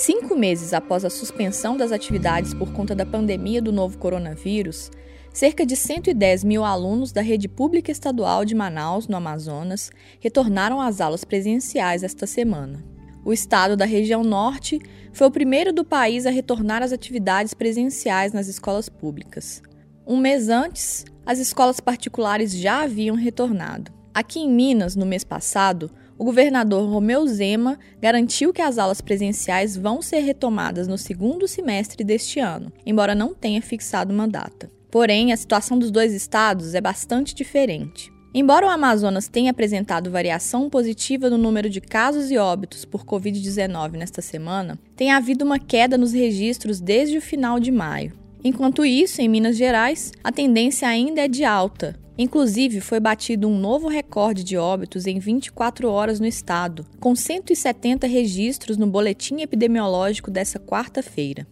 Cinco 0.00 0.34
meses 0.34 0.72
após 0.72 1.04
a 1.04 1.10
suspensão 1.10 1.76
das 1.76 1.92
atividades 1.92 2.54
por 2.54 2.72
conta 2.72 2.94
da 2.94 3.04
pandemia 3.04 3.60
do 3.60 3.70
novo 3.70 3.98
coronavírus, 3.98 4.90
cerca 5.30 5.66
de 5.66 5.76
110 5.76 6.42
mil 6.42 6.64
alunos 6.64 7.12
da 7.12 7.20
rede 7.20 7.46
pública 7.46 7.92
estadual 7.92 8.42
de 8.46 8.54
Manaus, 8.54 9.06
no 9.06 9.18
Amazonas, 9.18 9.90
retornaram 10.18 10.80
às 10.80 11.02
aulas 11.02 11.22
presenciais 11.22 12.02
esta 12.02 12.26
semana. 12.26 12.82
O 13.26 13.30
estado 13.30 13.76
da 13.76 13.84
região 13.84 14.24
norte 14.24 14.78
foi 15.12 15.26
o 15.26 15.30
primeiro 15.30 15.70
do 15.70 15.84
país 15.84 16.24
a 16.24 16.30
retornar 16.30 16.82
às 16.82 16.94
atividades 16.94 17.52
presenciais 17.52 18.32
nas 18.32 18.48
escolas 18.48 18.88
públicas. 18.88 19.60
Um 20.06 20.16
mês 20.16 20.48
antes, 20.48 21.04
as 21.26 21.38
escolas 21.38 21.78
particulares 21.78 22.56
já 22.56 22.84
haviam 22.84 23.16
retornado. 23.16 23.92
Aqui 24.14 24.40
em 24.40 24.50
Minas, 24.50 24.96
no 24.96 25.04
mês 25.04 25.24
passado, 25.24 25.90
o 26.20 26.24
governador 26.24 26.86
Romeu 26.86 27.26
Zema 27.26 27.78
garantiu 27.98 28.52
que 28.52 28.60
as 28.60 28.76
aulas 28.76 29.00
presenciais 29.00 29.74
vão 29.74 30.02
ser 30.02 30.18
retomadas 30.18 30.86
no 30.86 30.98
segundo 30.98 31.48
semestre 31.48 32.04
deste 32.04 32.38
ano, 32.38 32.70
embora 32.84 33.14
não 33.14 33.32
tenha 33.32 33.62
fixado 33.62 34.12
uma 34.12 34.28
data. 34.28 34.70
Porém, 34.90 35.32
a 35.32 35.36
situação 35.38 35.78
dos 35.78 35.90
dois 35.90 36.12
estados 36.12 36.74
é 36.74 36.80
bastante 36.80 37.34
diferente. 37.34 38.12
Embora 38.34 38.66
o 38.66 38.68
Amazonas 38.68 39.28
tenha 39.28 39.50
apresentado 39.50 40.10
variação 40.10 40.68
positiva 40.68 41.30
no 41.30 41.38
número 41.38 41.70
de 41.70 41.80
casos 41.80 42.30
e 42.30 42.36
óbitos 42.36 42.84
por 42.84 43.06
Covid-19 43.06 43.92
nesta 43.92 44.20
semana, 44.20 44.78
tem 44.94 45.10
havido 45.10 45.42
uma 45.42 45.58
queda 45.58 45.96
nos 45.96 46.12
registros 46.12 46.82
desde 46.82 47.16
o 47.16 47.22
final 47.22 47.58
de 47.58 47.72
maio. 47.72 48.12
Enquanto 48.44 48.84
isso, 48.84 49.22
em 49.22 49.28
Minas 49.28 49.56
Gerais, 49.56 50.12
a 50.22 50.30
tendência 50.30 50.86
ainda 50.86 51.22
é 51.22 51.28
de 51.28 51.44
alta, 51.44 51.98
Inclusive, 52.20 52.82
foi 52.82 53.00
batido 53.00 53.48
um 53.48 53.58
novo 53.58 53.88
recorde 53.88 54.44
de 54.44 54.54
óbitos 54.54 55.06
em 55.06 55.18
24 55.18 55.88
horas 55.88 56.20
no 56.20 56.26
estado, 56.26 56.84
com 57.00 57.16
170 57.16 58.06
registros 58.06 58.76
no 58.76 58.86
boletim 58.86 59.40
epidemiológico 59.40 60.30
dessa 60.30 60.58
quarta-feira. 60.58 61.46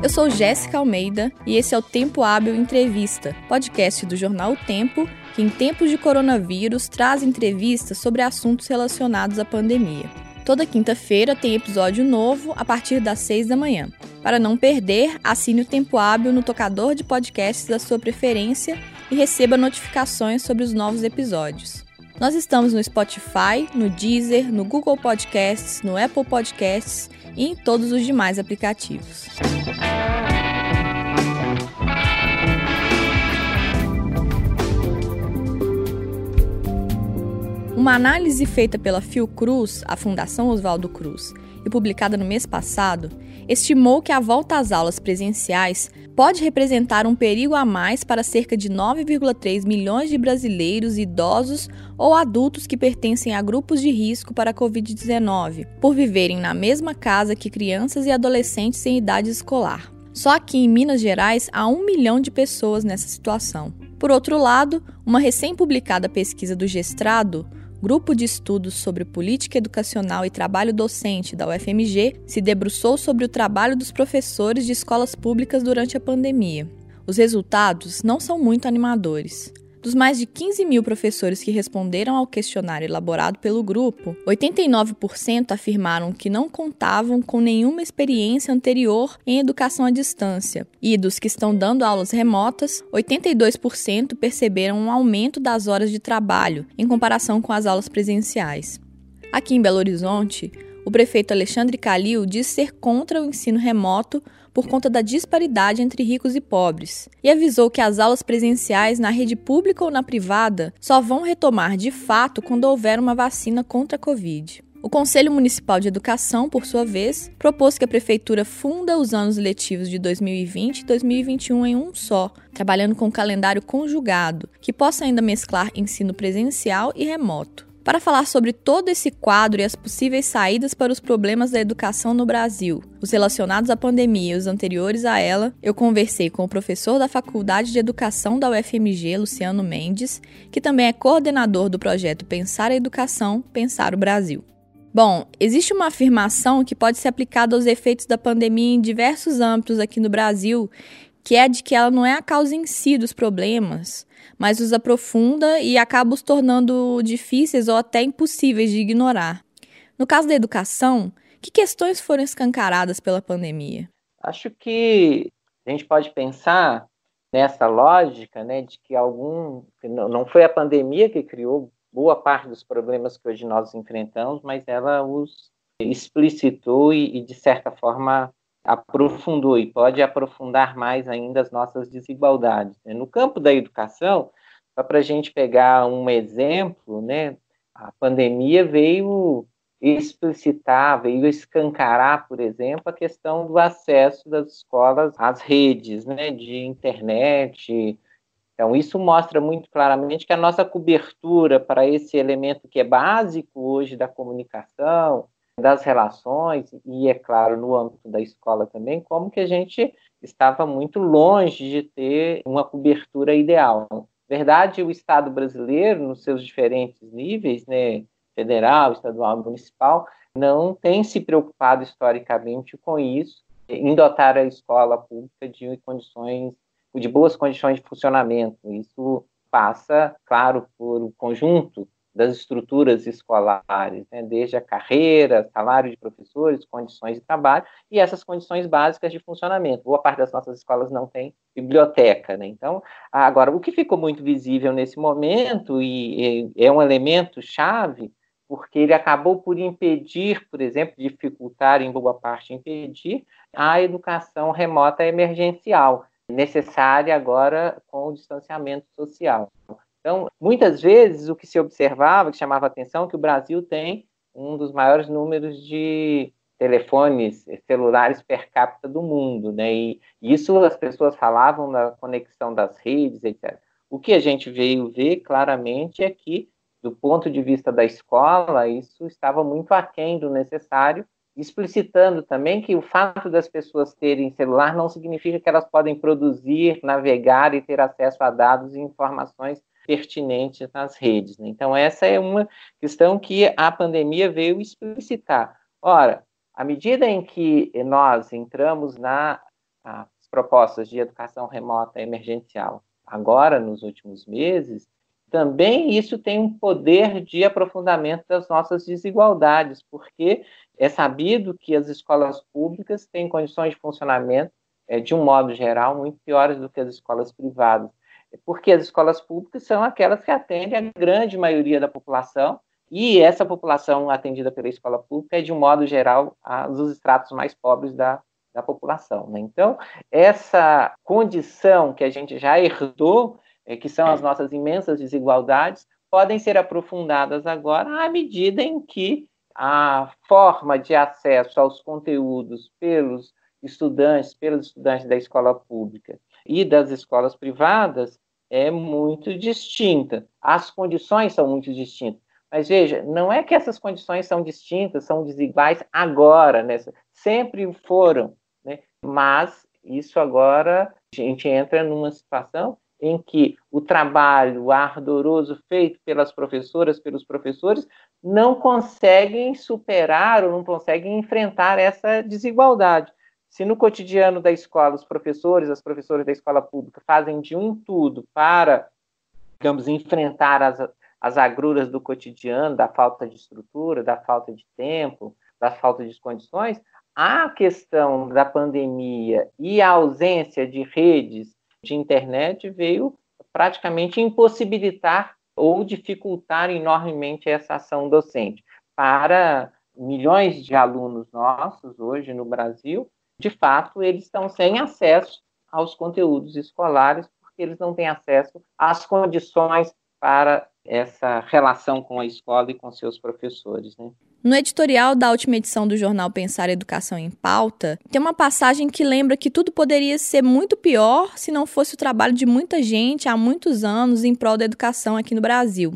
Eu 0.00 0.08
sou 0.08 0.30
Jéssica 0.30 0.78
Almeida 0.78 1.32
e 1.44 1.56
esse 1.56 1.74
é 1.74 1.78
o 1.78 1.82
Tempo 1.82 2.22
Hábil 2.22 2.54
Entrevista, 2.54 3.34
podcast 3.48 4.06
do 4.06 4.14
jornal 4.14 4.52
o 4.52 4.56
Tempo, 4.56 5.10
que 5.34 5.42
em 5.42 5.48
tempos 5.48 5.90
de 5.90 5.98
coronavírus 5.98 6.88
traz 6.88 7.24
entrevistas 7.24 7.98
sobre 7.98 8.22
assuntos 8.22 8.68
relacionados 8.68 9.40
à 9.40 9.44
pandemia. 9.44 10.29
Toda 10.44 10.66
quinta-feira 10.66 11.36
tem 11.36 11.54
episódio 11.54 12.04
novo 12.04 12.52
a 12.56 12.64
partir 12.64 13.00
das 13.00 13.18
6 13.20 13.48
da 13.48 13.56
manhã. 13.56 13.88
Para 14.22 14.38
não 14.38 14.56
perder, 14.56 15.18
assine 15.22 15.62
o 15.62 15.64
Tempo 15.64 15.98
Hábil 15.98 16.32
no 16.32 16.42
tocador 16.42 16.94
de 16.94 17.04
podcasts 17.04 17.66
da 17.66 17.78
sua 17.78 17.98
preferência 17.98 18.78
e 19.10 19.14
receba 19.14 19.56
notificações 19.56 20.42
sobre 20.42 20.64
os 20.64 20.72
novos 20.72 21.02
episódios. 21.02 21.84
Nós 22.18 22.34
estamos 22.34 22.74
no 22.74 22.84
Spotify, 22.84 23.66
no 23.74 23.88
Deezer, 23.88 24.52
no 24.52 24.64
Google 24.64 24.96
Podcasts, 24.96 25.80
no 25.82 25.96
Apple 25.96 26.24
Podcasts 26.24 27.08
e 27.34 27.46
em 27.46 27.56
todos 27.56 27.92
os 27.92 28.04
demais 28.04 28.38
aplicativos. 28.38 29.26
Uma 37.76 37.94
análise 37.94 38.44
feita 38.46 38.78
pela 38.78 39.00
Fiocruz, 39.00 39.84
a 39.86 39.96
Fundação 39.96 40.48
Oswaldo 40.48 40.88
Cruz, 40.88 41.32
e 41.64 41.70
publicada 41.70 42.16
no 42.16 42.24
mês 42.24 42.44
passado, 42.44 43.10
estimou 43.48 44.02
que 44.02 44.10
a 44.10 44.18
volta 44.18 44.58
às 44.58 44.72
aulas 44.72 44.98
presenciais 44.98 45.90
pode 46.16 46.42
representar 46.42 47.06
um 47.06 47.14
perigo 47.14 47.54
a 47.54 47.64
mais 47.64 48.02
para 48.02 48.24
cerca 48.24 48.56
de 48.56 48.68
9,3 48.68 49.64
milhões 49.64 50.10
de 50.10 50.18
brasileiros 50.18 50.98
idosos 50.98 51.68
ou 51.96 52.12
adultos 52.12 52.66
que 52.66 52.76
pertencem 52.76 53.34
a 53.34 53.40
grupos 53.40 53.80
de 53.80 53.90
risco 53.90 54.34
para 54.34 54.50
a 54.50 54.54
Covid-19, 54.54 55.66
por 55.80 55.94
viverem 55.94 56.38
na 56.38 56.52
mesma 56.52 56.92
casa 56.92 57.36
que 57.36 57.48
crianças 57.48 58.04
e 58.04 58.10
adolescentes 58.10 58.84
em 58.84 58.98
idade 58.98 59.30
escolar. 59.30 59.90
Só 60.12 60.30
aqui 60.30 60.58
em 60.58 60.68
Minas 60.68 61.00
Gerais 61.00 61.48
há 61.52 61.68
um 61.68 61.86
milhão 61.86 62.20
de 62.20 62.32
pessoas 62.32 62.82
nessa 62.82 63.06
situação. 63.06 63.72
Por 63.96 64.10
outro 64.10 64.38
lado, 64.38 64.82
uma 65.06 65.20
recém-publicada 65.20 66.08
pesquisa 66.08 66.56
do 66.56 66.66
Gestrado 66.66 67.46
Grupo 67.82 68.14
de 68.14 68.26
Estudos 68.26 68.74
sobre 68.74 69.06
Política 69.06 69.56
Educacional 69.56 70.26
e 70.26 70.30
Trabalho 70.30 70.70
Docente 70.70 71.34
da 71.34 71.48
UFMG 71.48 72.20
se 72.26 72.38
debruçou 72.42 72.98
sobre 72.98 73.24
o 73.24 73.28
trabalho 73.28 73.74
dos 73.74 73.90
professores 73.90 74.66
de 74.66 74.72
escolas 74.72 75.14
públicas 75.14 75.62
durante 75.62 75.96
a 75.96 76.00
pandemia. 76.00 76.70
Os 77.06 77.16
resultados 77.16 78.02
não 78.02 78.20
são 78.20 78.38
muito 78.38 78.68
animadores. 78.68 79.50
Dos 79.82 79.94
mais 79.94 80.18
de 80.18 80.26
15 80.26 80.62
mil 80.66 80.82
professores 80.82 81.42
que 81.42 81.50
responderam 81.50 82.14
ao 82.14 82.26
questionário 82.26 82.84
elaborado 82.84 83.38
pelo 83.38 83.62
grupo, 83.62 84.14
89% 84.26 85.52
afirmaram 85.52 86.12
que 86.12 86.28
não 86.28 86.50
contavam 86.50 87.22
com 87.22 87.40
nenhuma 87.40 87.80
experiência 87.80 88.52
anterior 88.52 89.16
em 89.26 89.38
educação 89.38 89.86
à 89.86 89.90
distância, 89.90 90.66
e 90.82 90.98
dos 90.98 91.18
que 91.18 91.26
estão 91.26 91.54
dando 91.54 91.82
aulas 91.82 92.10
remotas, 92.10 92.84
82% 92.92 94.14
perceberam 94.16 94.76
um 94.76 94.90
aumento 94.90 95.40
das 95.40 95.66
horas 95.66 95.90
de 95.90 95.98
trabalho 95.98 96.66
em 96.76 96.86
comparação 96.86 97.40
com 97.40 97.52
as 97.52 97.64
aulas 97.64 97.88
presenciais. 97.88 98.78
Aqui 99.32 99.54
em 99.54 99.62
Belo 99.62 99.78
Horizonte, 99.78 100.52
o 100.84 100.90
prefeito 100.90 101.32
Alexandre 101.32 101.78
Calil 101.78 102.26
diz 102.26 102.46
ser 102.48 102.72
contra 102.72 103.22
o 103.22 103.24
ensino 103.24 103.58
remoto 103.58 104.22
por 104.60 104.68
conta 104.68 104.90
da 104.90 105.00
disparidade 105.00 105.80
entre 105.80 106.02
ricos 106.02 106.36
e 106.36 106.40
pobres, 106.40 107.08
e 107.24 107.30
avisou 107.30 107.70
que 107.70 107.80
as 107.80 107.98
aulas 107.98 108.22
presenciais 108.22 108.98
na 108.98 109.08
rede 109.08 109.34
pública 109.34 109.82
ou 109.82 109.90
na 109.90 110.02
privada 110.02 110.74
só 110.78 111.00
vão 111.00 111.22
retomar 111.22 111.78
de 111.78 111.90
fato 111.90 112.42
quando 112.42 112.64
houver 112.64 113.00
uma 113.00 113.14
vacina 113.14 113.64
contra 113.64 113.96
a 113.96 113.98
Covid. 113.98 114.62
O 114.82 114.90
Conselho 114.90 115.32
Municipal 115.32 115.80
de 115.80 115.88
Educação, 115.88 116.46
por 116.50 116.66
sua 116.66 116.84
vez, 116.84 117.30
propôs 117.38 117.78
que 117.78 117.86
a 117.86 117.88
Prefeitura 117.88 118.44
funda 118.44 118.98
os 118.98 119.14
anos 119.14 119.38
letivos 119.38 119.88
de 119.88 119.98
2020 119.98 120.80
e 120.80 120.84
2021 120.84 121.66
em 121.66 121.76
um 121.76 121.94
só, 121.94 122.30
trabalhando 122.52 122.94
com 122.94 123.06
um 123.06 123.10
calendário 123.10 123.62
conjugado, 123.62 124.46
que 124.60 124.74
possa 124.74 125.06
ainda 125.06 125.22
mesclar 125.22 125.70
ensino 125.74 126.12
presencial 126.12 126.92
e 126.94 127.06
remoto. 127.06 127.69
Para 127.82 127.98
falar 127.98 128.26
sobre 128.26 128.52
todo 128.52 128.90
esse 128.90 129.10
quadro 129.10 129.60
e 129.60 129.64
as 129.64 129.74
possíveis 129.74 130.26
saídas 130.26 130.74
para 130.74 130.92
os 130.92 131.00
problemas 131.00 131.50
da 131.50 131.60
educação 131.60 132.12
no 132.12 132.26
Brasil, 132.26 132.82
os 133.00 133.10
relacionados 133.10 133.70
à 133.70 133.76
pandemia 133.76 134.34
e 134.34 134.38
os 134.38 134.46
anteriores 134.46 135.06
a 135.06 135.18
ela, 135.18 135.54
eu 135.62 135.72
conversei 135.72 136.28
com 136.28 136.44
o 136.44 136.48
professor 136.48 136.98
da 136.98 137.08
Faculdade 137.08 137.72
de 137.72 137.78
Educação 137.78 138.38
da 138.38 138.50
UFMG, 138.50 139.16
Luciano 139.16 139.62
Mendes, 139.62 140.20
que 140.52 140.60
também 140.60 140.86
é 140.86 140.92
coordenador 140.92 141.70
do 141.70 141.78
projeto 141.78 142.26
Pensar 142.26 142.70
a 142.70 142.76
Educação, 142.76 143.40
Pensar 143.40 143.94
o 143.94 143.98
Brasil. 143.98 144.44
Bom, 144.92 145.26
existe 145.38 145.72
uma 145.72 145.86
afirmação 145.86 146.64
que 146.64 146.74
pode 146.74 146.98
ser 146.98 147.08
aplicada 147.08 147.56
aos 147.56 147.64
efeitos 147.64 148.04
da 148.04 148.18
pandemia 148.18 148.74
em 148.74 148.80
diversos 148.80 149.40
âmbitos 149.40 149.78
aqui 149.78 150.00
no 150.00 150.10
Brasil, 150.10 150.70
que 151.24 151.34
é 151.34 151.48
de 151.48 151.62
que 151.62 151.74
ela 151.74 151.90
não 151.90 152.04
é 152.04 152.12
a 152.12 152.22
causa 152.22 152.54
em 152.54 152.66
si 152.66 152.98
dos 152.98 153.12
problemas, 153.12 154.06
mas 154.40 154.58
os 154.58 154.72
aprofunda 154.72 155.60
e 155.60 155.76
acaba 155.76 156.14
os 156.14 156.22
tornando 156.22 157.02
difíceis 157.02 157.68
ou 157.68 157.76
até 157.76 158.00
impossíveis 158.00 158.70
de 158.70 158.78
ignorar. 158.78 159.44
No 159.98 160.06
caso 160.06 160.26
da 160.26 160.34
educação, 160.34 161.12
que 161.42 161.50
questões 161.50 162.00
foram 162.00 162.22
escancaradas 162.22 162.98
pela 163.00 163.20
pandemia? 163.20 163.90
Acho 164.22 164.50
que 164.50 165.30
a 165.66 165.70
gente 165.70 165.84
pode 165.84 166.08
pensar 166.14 166.86
nessa 167.30 167.66
lógica, 167.66 168.42
né, 168.42 168.62
de 168.62 168.78
que 168.78 168.96
algum 168.96 169.62
não 169.84 170.24
foi 170.24 170.42
a 170.42 170.48
pandemia 170.48 171.10
que 171.10 171.22
criou 171.22 171.70
boa 171.92 172.16
parte 172.16 172.48
dos 172.48 172.64
problemas 172.64 173.18
que 173.18 173.28
hoje 173.28 173.44
nós 173.44 173.74
enfrentamos, 173.74 174.40
mas 174.42 174.64
ela 174.66 175.02
os 175.04 175.50
explicitou 175.78 176.94
e, 176.94 177.18
e 177.18 177.20
de 177.20 177.34
certa 177.34 177.70
forma 177.70 178.32
aprofundou 178.64 179.58
e 179.58 179.66
pode 179.66 180.02
aprofundar 180.02 180.76
mais 180.76 181.08
ainda 181.08 181.40
as 181.40 181.50
nossas 181.50 181.88
desigualdades. 181.88 182.78
Né? 182.84 182.94
No 182.94 183.06
campo 183.06 183.40
da 183.40 183.52
educação, 183.52 184.30
só 184.74 184.82
para 184.82 184.98
a 184.98 185.02
gente 185.02 185.32
pegar 185.32 185.86
um 185.86 186.08
exemplo, 186.08 187.00
né, 187.02 187.36
a 187.74 187.92
pandemia 187.98 188.64
veio 188.64 189.46
explicitar, 189.80 191.00
veio 191.00 191.26
escancarar, 191.26 192.28
por 192.28 192.38
exemplo, 192.38 192.82
a 192.86 192.92
questão 192.92 193.46
do 193.46 193.58
acesso 193.58 194.28
das 194.28 194.52
escolas 194.52 195.14
às 195.16 195.40
redes 195.40 196.04
né, 196.04 196.30
de 196.30 196.58
internet. 196.58 197.98
Então, 198.52 198.76
isso 198.76 198.98
mostra 198.98 199.40
muito 199.40 199.70
claramente 199.70 200.26
que 200.26 200.32
a 200.34 200.36
nossa 200.36 200.64
cobertura 200.66 201.58
para 201.58 201.86
esse 201.86 202.18
elemento 202.18 202.68
que 202.68 202.78
é 202.78 202.84
básico 202.84 203.58
hoje 203.58 203.96
da 203.96 204.06
comunicação, 204.06 205.28
das 205.58 205.82
relações 205.82 206.70
e, 206.84 207.08
é 207.08 207.14
claro, 207.14 207.56
no 207.56 207.74
âmbito 207.74 208.08
da 208.08 208.20
escola 208.20 208.66
também, 208.66 209.00
como 209.00 209.30
que 209.30 209.40
a 209.40 209.46
gente 209.46 209.94
estava 210.20 210.66
muito 210.66 210.98
longe 210.98 211.70
de 211.70 211.82
ter 211.82 212.42
uma 212.44 212.62
cobertura 212.62 213.34
ideal. 213.34 213.88
Verdade, 214.30 214.80
o 214.80 214.92
Estado 214.92 215.28
brasileiro, 215.28 216.06
nos 216.06 216.22
seus 216.22 216.46
diferentes 216.46 217.02
níveis, 217.12 217.66
né, 217.66 218.04
federal, 218.32 218.92
estadual 218.92 219.36
municipal, 219.42 220.06
não 220.38 220.72
tem 220.72 221.02
se 221.02 221.20
preocupado 221.20 221.82
historicamente 221.82 222.78
com 222.78 222.96
isso, 222.96 223.42
em 223.68 223.92
dotar 223.92 224.38
a 224.38 224.44
escola 224.44 224.96
pública 224.96 225.48
de 225.48 225.76
condições, 225.78 226.54
de 226.94 227.08
boas 227.08 227.34
condições 227.34 227.80
de 227.80 227.82
funcionamento. 227.88 228.56
Isso 228.72 229.24
passa, 229.50 230.14
claro, 230.24 230.68
por 230.78 231.02
um 231.02 231.10
conjunto 231.10 231.88
das 232.14 232.36
estruturas 232.36 233.06
escolares, 233.06 234.06
né, 234.10 234.22
desde 234.22 234.56
a 234.56 234.60
carreira, 234.60 235.48
salário 235.52 235.90
de 235.90 235.96
professores, 235.96 236.64
condições 236.64 237.14
de 237.14 237.20
trabalho 237.20 237.64
e 237.90 238.00
essas 238.00 238.24
condições 238.24 238.66
básicas 238.66 239.12
de 239.12 239.20
funcionamento. 239.20 239.84
Boa 239.84 240.00
parte 240.00 240.18
das 240.18 240.32
nossas 240.32 240.58
escolas 240.58 240.90
não 240.90 241.06
tem 241.06 241.34
biblioteca, 241.54 242.36
né? 242.36 242.46
Então, 242.46 242.82
agora 243.12 243.50
o 243.50 243.60
que 243.60 243.72
ficou 243.72 243.96
muito 243.96 244.22
visível 244.22 244.72
nesse 244.72 244.98
momento 244.98 245.80
e, 245.80 246.50
e 246.54 246.64
é 246.64 246.70
um 246.70 246.82
elemento 246.82 247.40
chave 247.40 248.12
porque 248.50 248.80
ele 248.80 248.92
acabou 248.92 249.40
por 249.40 249.56
impedir, 249.60 250.44
por 250.50 250.60
exemplo, 250.60 250.96
dificultar 250.98 251.80
em 251.82 251.92
boa 251.92 252.14
parte 252.14 252.52
impedir 252.52 253.24
a 253.54 253.80
educação 253.80 254.50
remota 254.50 255.04
emergencial 255.04 256.04
necessária 256.28 257.14
agora 257.14 257.80
com 257.86 258.08
o 258.08 258.12
distanciamento 258.12 258.86
social. 258.96 259.52
Então, 260.00 260.30
muitas 260.40 260.80
vezes 260.80 261.28
o 261.28 261.36
que 261.36 261.46
se 261.46 261.60
observava, 261.60 262.30
que 262.30 262.38
chamava 262.38 262.66
atenção, 262.66 263.04
é 263.04 263.08
que 263.08 263.16
o 263.16 263.18
Brasil 263.18 263.62
tem 263.62 264.08
um 264.34 264.56
dos 264.56 264.72
maiores 264.72 265.08
números 265.08 265.62
de 265.62 266.32
telefones 266.58 267.46
celulares 267.66 268.22
per 268.22 268.50
capita 268.50 268.88
do 268.88 269.02
mundo, 269.02 269.52
né? 269.52 269.72
E 269.72 270.00
isso 270.22 270.58
as 270.58 270.76
pessoas 270.76 271.16
falavam 271.16 271.70
na 271.70 271.92
conexão 271.92 272.54
das 272.54 272.78
redes, 272.78 273.24
etc. 273.24 273.58
O 273.88 273.98
que 273.98 274.12
a 274.12 274.20
gente 274.20 274.50
veio 274.50 274.90
ver 274.90 275.16
claramente 275.16 276.02
é 276.02 276.10
que, 276.10 276.48
do 276.82 276.92
ponto 276.92 277.30
de 277.30 277.42
vista 277.42 277.72
da 277.72 277.84
escola, 277.84 278.68
isso 278.68 279.06
estava 279.06 279.42
muito 279.42 279.72
aquém 279.72 280.18
do 280.18 280.30
necessário, 280.30 281.06
explicitando 281.36 282.22
também 282.22 282.60
que 282.60 282.76
o 282.76 282.82
fato 282.82 283.30
das 283.30 283.48
pessoas 283.48 283.94
terem 283.94 284.30
celular 284.32 284.76
não 284.76 284.88
significa 284.88 285.40
que 285.40 285.48
elas 285.48 285.64
podem 285.64 285.94
produzir, 285.94 286.80
navegar 286.82 287.54
e 287.54 287.62
ter 287.62 287.80
acesso 287.80 288.22
a 288.22 288.30
dados 288.30 288.74
e 288.74 288.80
informações 288.80 289.62
pertinentes 289.90 290.68
nas 290.72 290.96
redes. 290.96 291.36
Né? 291.36 291.48
Então, 291.48 291.74
essa 291.74 292.06
é 292.06 292.16
uma 292.16 292.48
questão 292.80 293.18
que 293.18 293.52
a 293.56 293.72
pandemia 293.72 294.30
veio 294.30 294.60
explicitar. 294.60 295.58
Ora, 295.82 296.24
à 296.54 296.62
medida 296.62 297.08
em 297.08 297.24
que 297.24 297.72
nós 297.84 298.32
entramos 298.32 298.96
nas 298.96 299.40
propostas 300.30 300.88
de 300.88 301.00
educação 301.00 301.48
remota 301.48 302.00
emergencial, 302.00 302.84
agora 303.04 303.58
nos 303.58 303.82
últimos 303.82 304.24
meses, 304.26 304.88
também 305.28 305.90
isso 305.98 306.16
tem 306.16 306.38
um 306.38 306.56
poder 306.56 307.20
de 307.20 307.42
aprofundamento 307.42 308.24
das 308.28 308.48
nossas 308.48 308.86
desigualdades, 308.86 309.82
porque 309.82 310.44
é 310.78 310.88
sabido 310.88 311.58
que 311.58 311.74
as 311.74 311.88
escolas 311.88 312.40
públicas 312.52 313.06
têm 313.06 313.28
condições 313.28 313.70
de 313.70 313.80
funcionamento, 313.80 314.52
é, 314.86 315.00
de 315.00 315.16
um 315.16 315.24
modo 315.24 315.52
geral, 315.52 315.98
muito 315.98 316.20
piores 316.24 316.60
do 316.60 316.68
que 316.68 316.78
as 316.78 316.88
escolas 316.90 317.32
privadas 317.32 317.90
porque 318.44 318.72
as 318.72 318.82
escolas 318.82 319.20
públicas 319.20 319.64
são 319.64 319.82
aquelas 319.82 320.22
que 320.22 320.30
atendem 320.30 320.78
a 320.78 320.98
grande 320.98 321.36
maioria 321.36 321.80
da 321.80 321.88
população, 321.88 322.60
e 322.90 323.20
essa 323.20 323.46
população 323.46 324.10
atendida 324.10 324.50
pela 324.50 324.68
escola 324.68 324.98
pública 324.98 325.38
é, 325.38 325.42
de 325.42 325.52
um 325.52 325.58
modo 325.58 325.86
geral, 325.86 326.36
os 326.68 326.90
estratos 326.90 327.30
mais 327.30 327.54
pobres 327.54 327.94
da, 327.94 328.20
da 328.52 328.62
população. 328.62 329.28
Né? 329.28 329.38
Então, 329.38 329.78
essa 330.10 330.92
condição 331.04 331.94
que 331.94 332.02
a 332.02 332.10
gente 332.10 332.36
já 332.38 332.58
herdou, 332.58 333.38
é, 333.64 333.76
que 333.76 333.88
são 333.88 334.08
as 334.08 334.20
nossas 334.20 334.52
imensas 334.52 334.98
desigualdades, 334.98 335.86
podem 336.10 336.40
ser 336.40 336.58
aprofundadas 336.58 337.46
agora 337.46 338.04
à 338.04 338.08
medida 338.08 338.60
em 338.60 338.80
que 338.80 339.28
a 339.54 340.12
forma 340.26 340.76
de 340.76 340.94
acesso 340.94 341.60
aos 341.60 341.80
conteúdos 341.80 342.72
pelos 342.80 343.32
estudantes, 343.62 344.34
pelos 344.34 344.68
estudantes 344.68 345.06
da 345.06 345.16
escola 345.16 345.54
pública 345.54 346.18
e 346.46 346.64
das 346.64 346.90
escolas 346.90 347.36
privadas 347.36 348.18
é 348.48 348.70
muito 348.70 349.36
distinta. 349.38 350.26
As 350.40 350.70
condições 350.70 351.32
são 351.32 351.46
muito 351.46 351.72
distintas. 351.72 352.20
Mas 352.50 352.68
veja, 352.68 353.02
não 353.02 353.32
é 353.32 353.42
que 353.44 353.54
essas 353.54 353.78
condições 353.78 354.26
são 354.26 354.42
distintas, 354.42 355.04
são 355.04 355.24
desiguais 355.24 355.84
agora, 355.92 356.62
né? 356.62 356.76
sempre 357.12 357.72
foram. 357.86 358.34
Né? 358.64 358.80
Mas 359.04 359.66
isso 359.84 360.18
agora 360.18 360.92
a 361.14 361.16
gente 361.16 361.48
entra 361.48 361.84
numa 361.84 362.10
situação 362.10 362.76
em 363.00 363.16
que 363.16 363.56
o 363.70 363.80
trabalho 363.80 364.70
ardoroso 364.70 365.58
feito 365.68 365.98
pelas 366.04 366.32
professoras, 366.32 367.00
pelos 367.00 367.24
professores, 367.24 367.86
não 368.22 368.54
conseguem 368.54 369.54
superar 369.54 370.44
ou 370.44 370.50
não 370.50 370.62
conseguem 370.62 371.18
enfrentar 371.18 371.78
essa 371.78 372.20
desigualdade. 372.20 373.10
Se 373.50 373.64
no 373.64 373.76
cotidiano 373.76 374.40
da 374.40 374.52
escola 374.52 374.94
os 374.94 375.04
professores, 375.04 375.68
as 375.68 375.82
professoras 375.82 376.24
da 376.24 376.30
escola 376.30 376.62
pública 376.62 377.02
fazem 377.04 377.40
de 377.40 377.56
um 377.56 377.74
tudo 377.74 378.24
para, 378.32 378.88
digamos, 379.58 379.88
enfrentar 379.88 380.62
as, 380.62 380.78
as 381.20 381.36
agruras 381.36 381.90
do 381.90 382.00
cotidiano, 382.00 382.76
da 382.76 382.86
falta 382.86 383.28
de 383.28 383.34
estrutura, 383.34 384.04
da 384.04 384.16
falta 384.16 384.54
de 384.54 384.64
tempo, 384.76 385.36
da 385.58 385.72
falta 385.72 386.06
de 386.06 386.18
condições, 386.20 386.80
a 387.14 387.50
questão 387.50 388.28
da 388.28 388.44
pandemia 388.44 389.48
e 389.58 389.82
a 389.82 389.90
ausência 389.90 390.66
de 390.66 390.84
redes 390.84 391.54
de 391.82 391.94
internet 391.94 392.70
veio 392.70 393.18
praticamente 393.52 394.20
impossibilitar 394.20 395.34
ou 395.56 395.82
dificultar 395.84 396.70
enormemente 396.70 397.48
essa 397.48 397.74
ação 397.74 398.08
docente. 398.08 398.64
Para 398.94 399.72
milhões 399.94 400.64
de 400.64 400.74
alunos 400.74 401.30
nossos 401.32 401.98
hoje 401.98 402.32
no 402.32 402.44
Brasil, 402.44 403.10
de 403.40 403.50
fato, 403.50 404.02
eles 404.02 404.24
estão 404.24 404.48
sem 404.48 404.78
acesso 404.78 405.40
aos 405.72 405.94
conteúdos 405.94 406.56
escolares, 406.56 407.26
porque 407.40 407.62
eles 407.62 407.78
não 407.78 407.94
têm 407.94 408.06
acesso 408.06 408.62
às 408.78 409.06
condições 409.06 409.92
para 410.20 410.68
essa 410.84 411.40
relação 411.40 412.02
com 412.02 412.20
a 412.20 412.26
escola 412.26 412.70
e 412.70 412.74
com 412.74 412.90
seus 412.92 413.18
professores. 413.18 413.96
Né? 413.96 414.10
No 414.42 414.54
editorial 414.54 415.14
da 415.14 415.30
última 415.30 415.56
edição 415.56 415.88
do 415.88 415.96
jornal 415.96 416.30
Pensar 416.30 416.68
Educação 416.68 417.18
em 417.18 417.30
Pauta, 417.30 417.98
tem 418.10 418.20
uma 418.20 418.34
passagem 418.34 418.88
que 418.88 419.04
lembra 419.04 419.36
que 419.36 419.50
tudo 419.50 419.72
poderia 419.72 420.18
ser 420.18 420.42
muito 420.42 420.76
pior 420.76 421.38
se 421.38 421.50
não 421.50 421.64
fosse 421.64 421.94
o 421.94 421.98
trabalho 421.98 422.34
de 422.34 422.44
muita 422.44 422.82
gente 422.82 423.28
há 423.28 423.36
muitos 423.36 423.84
anos 423.84 424.24
em 424.24 424.34
prol 424.34 424.58
da 424.58 424.64
educação 424.66 425.16
aqui 425.16 425.34
no 425.34 425.40
Brasil. 425.40 425.94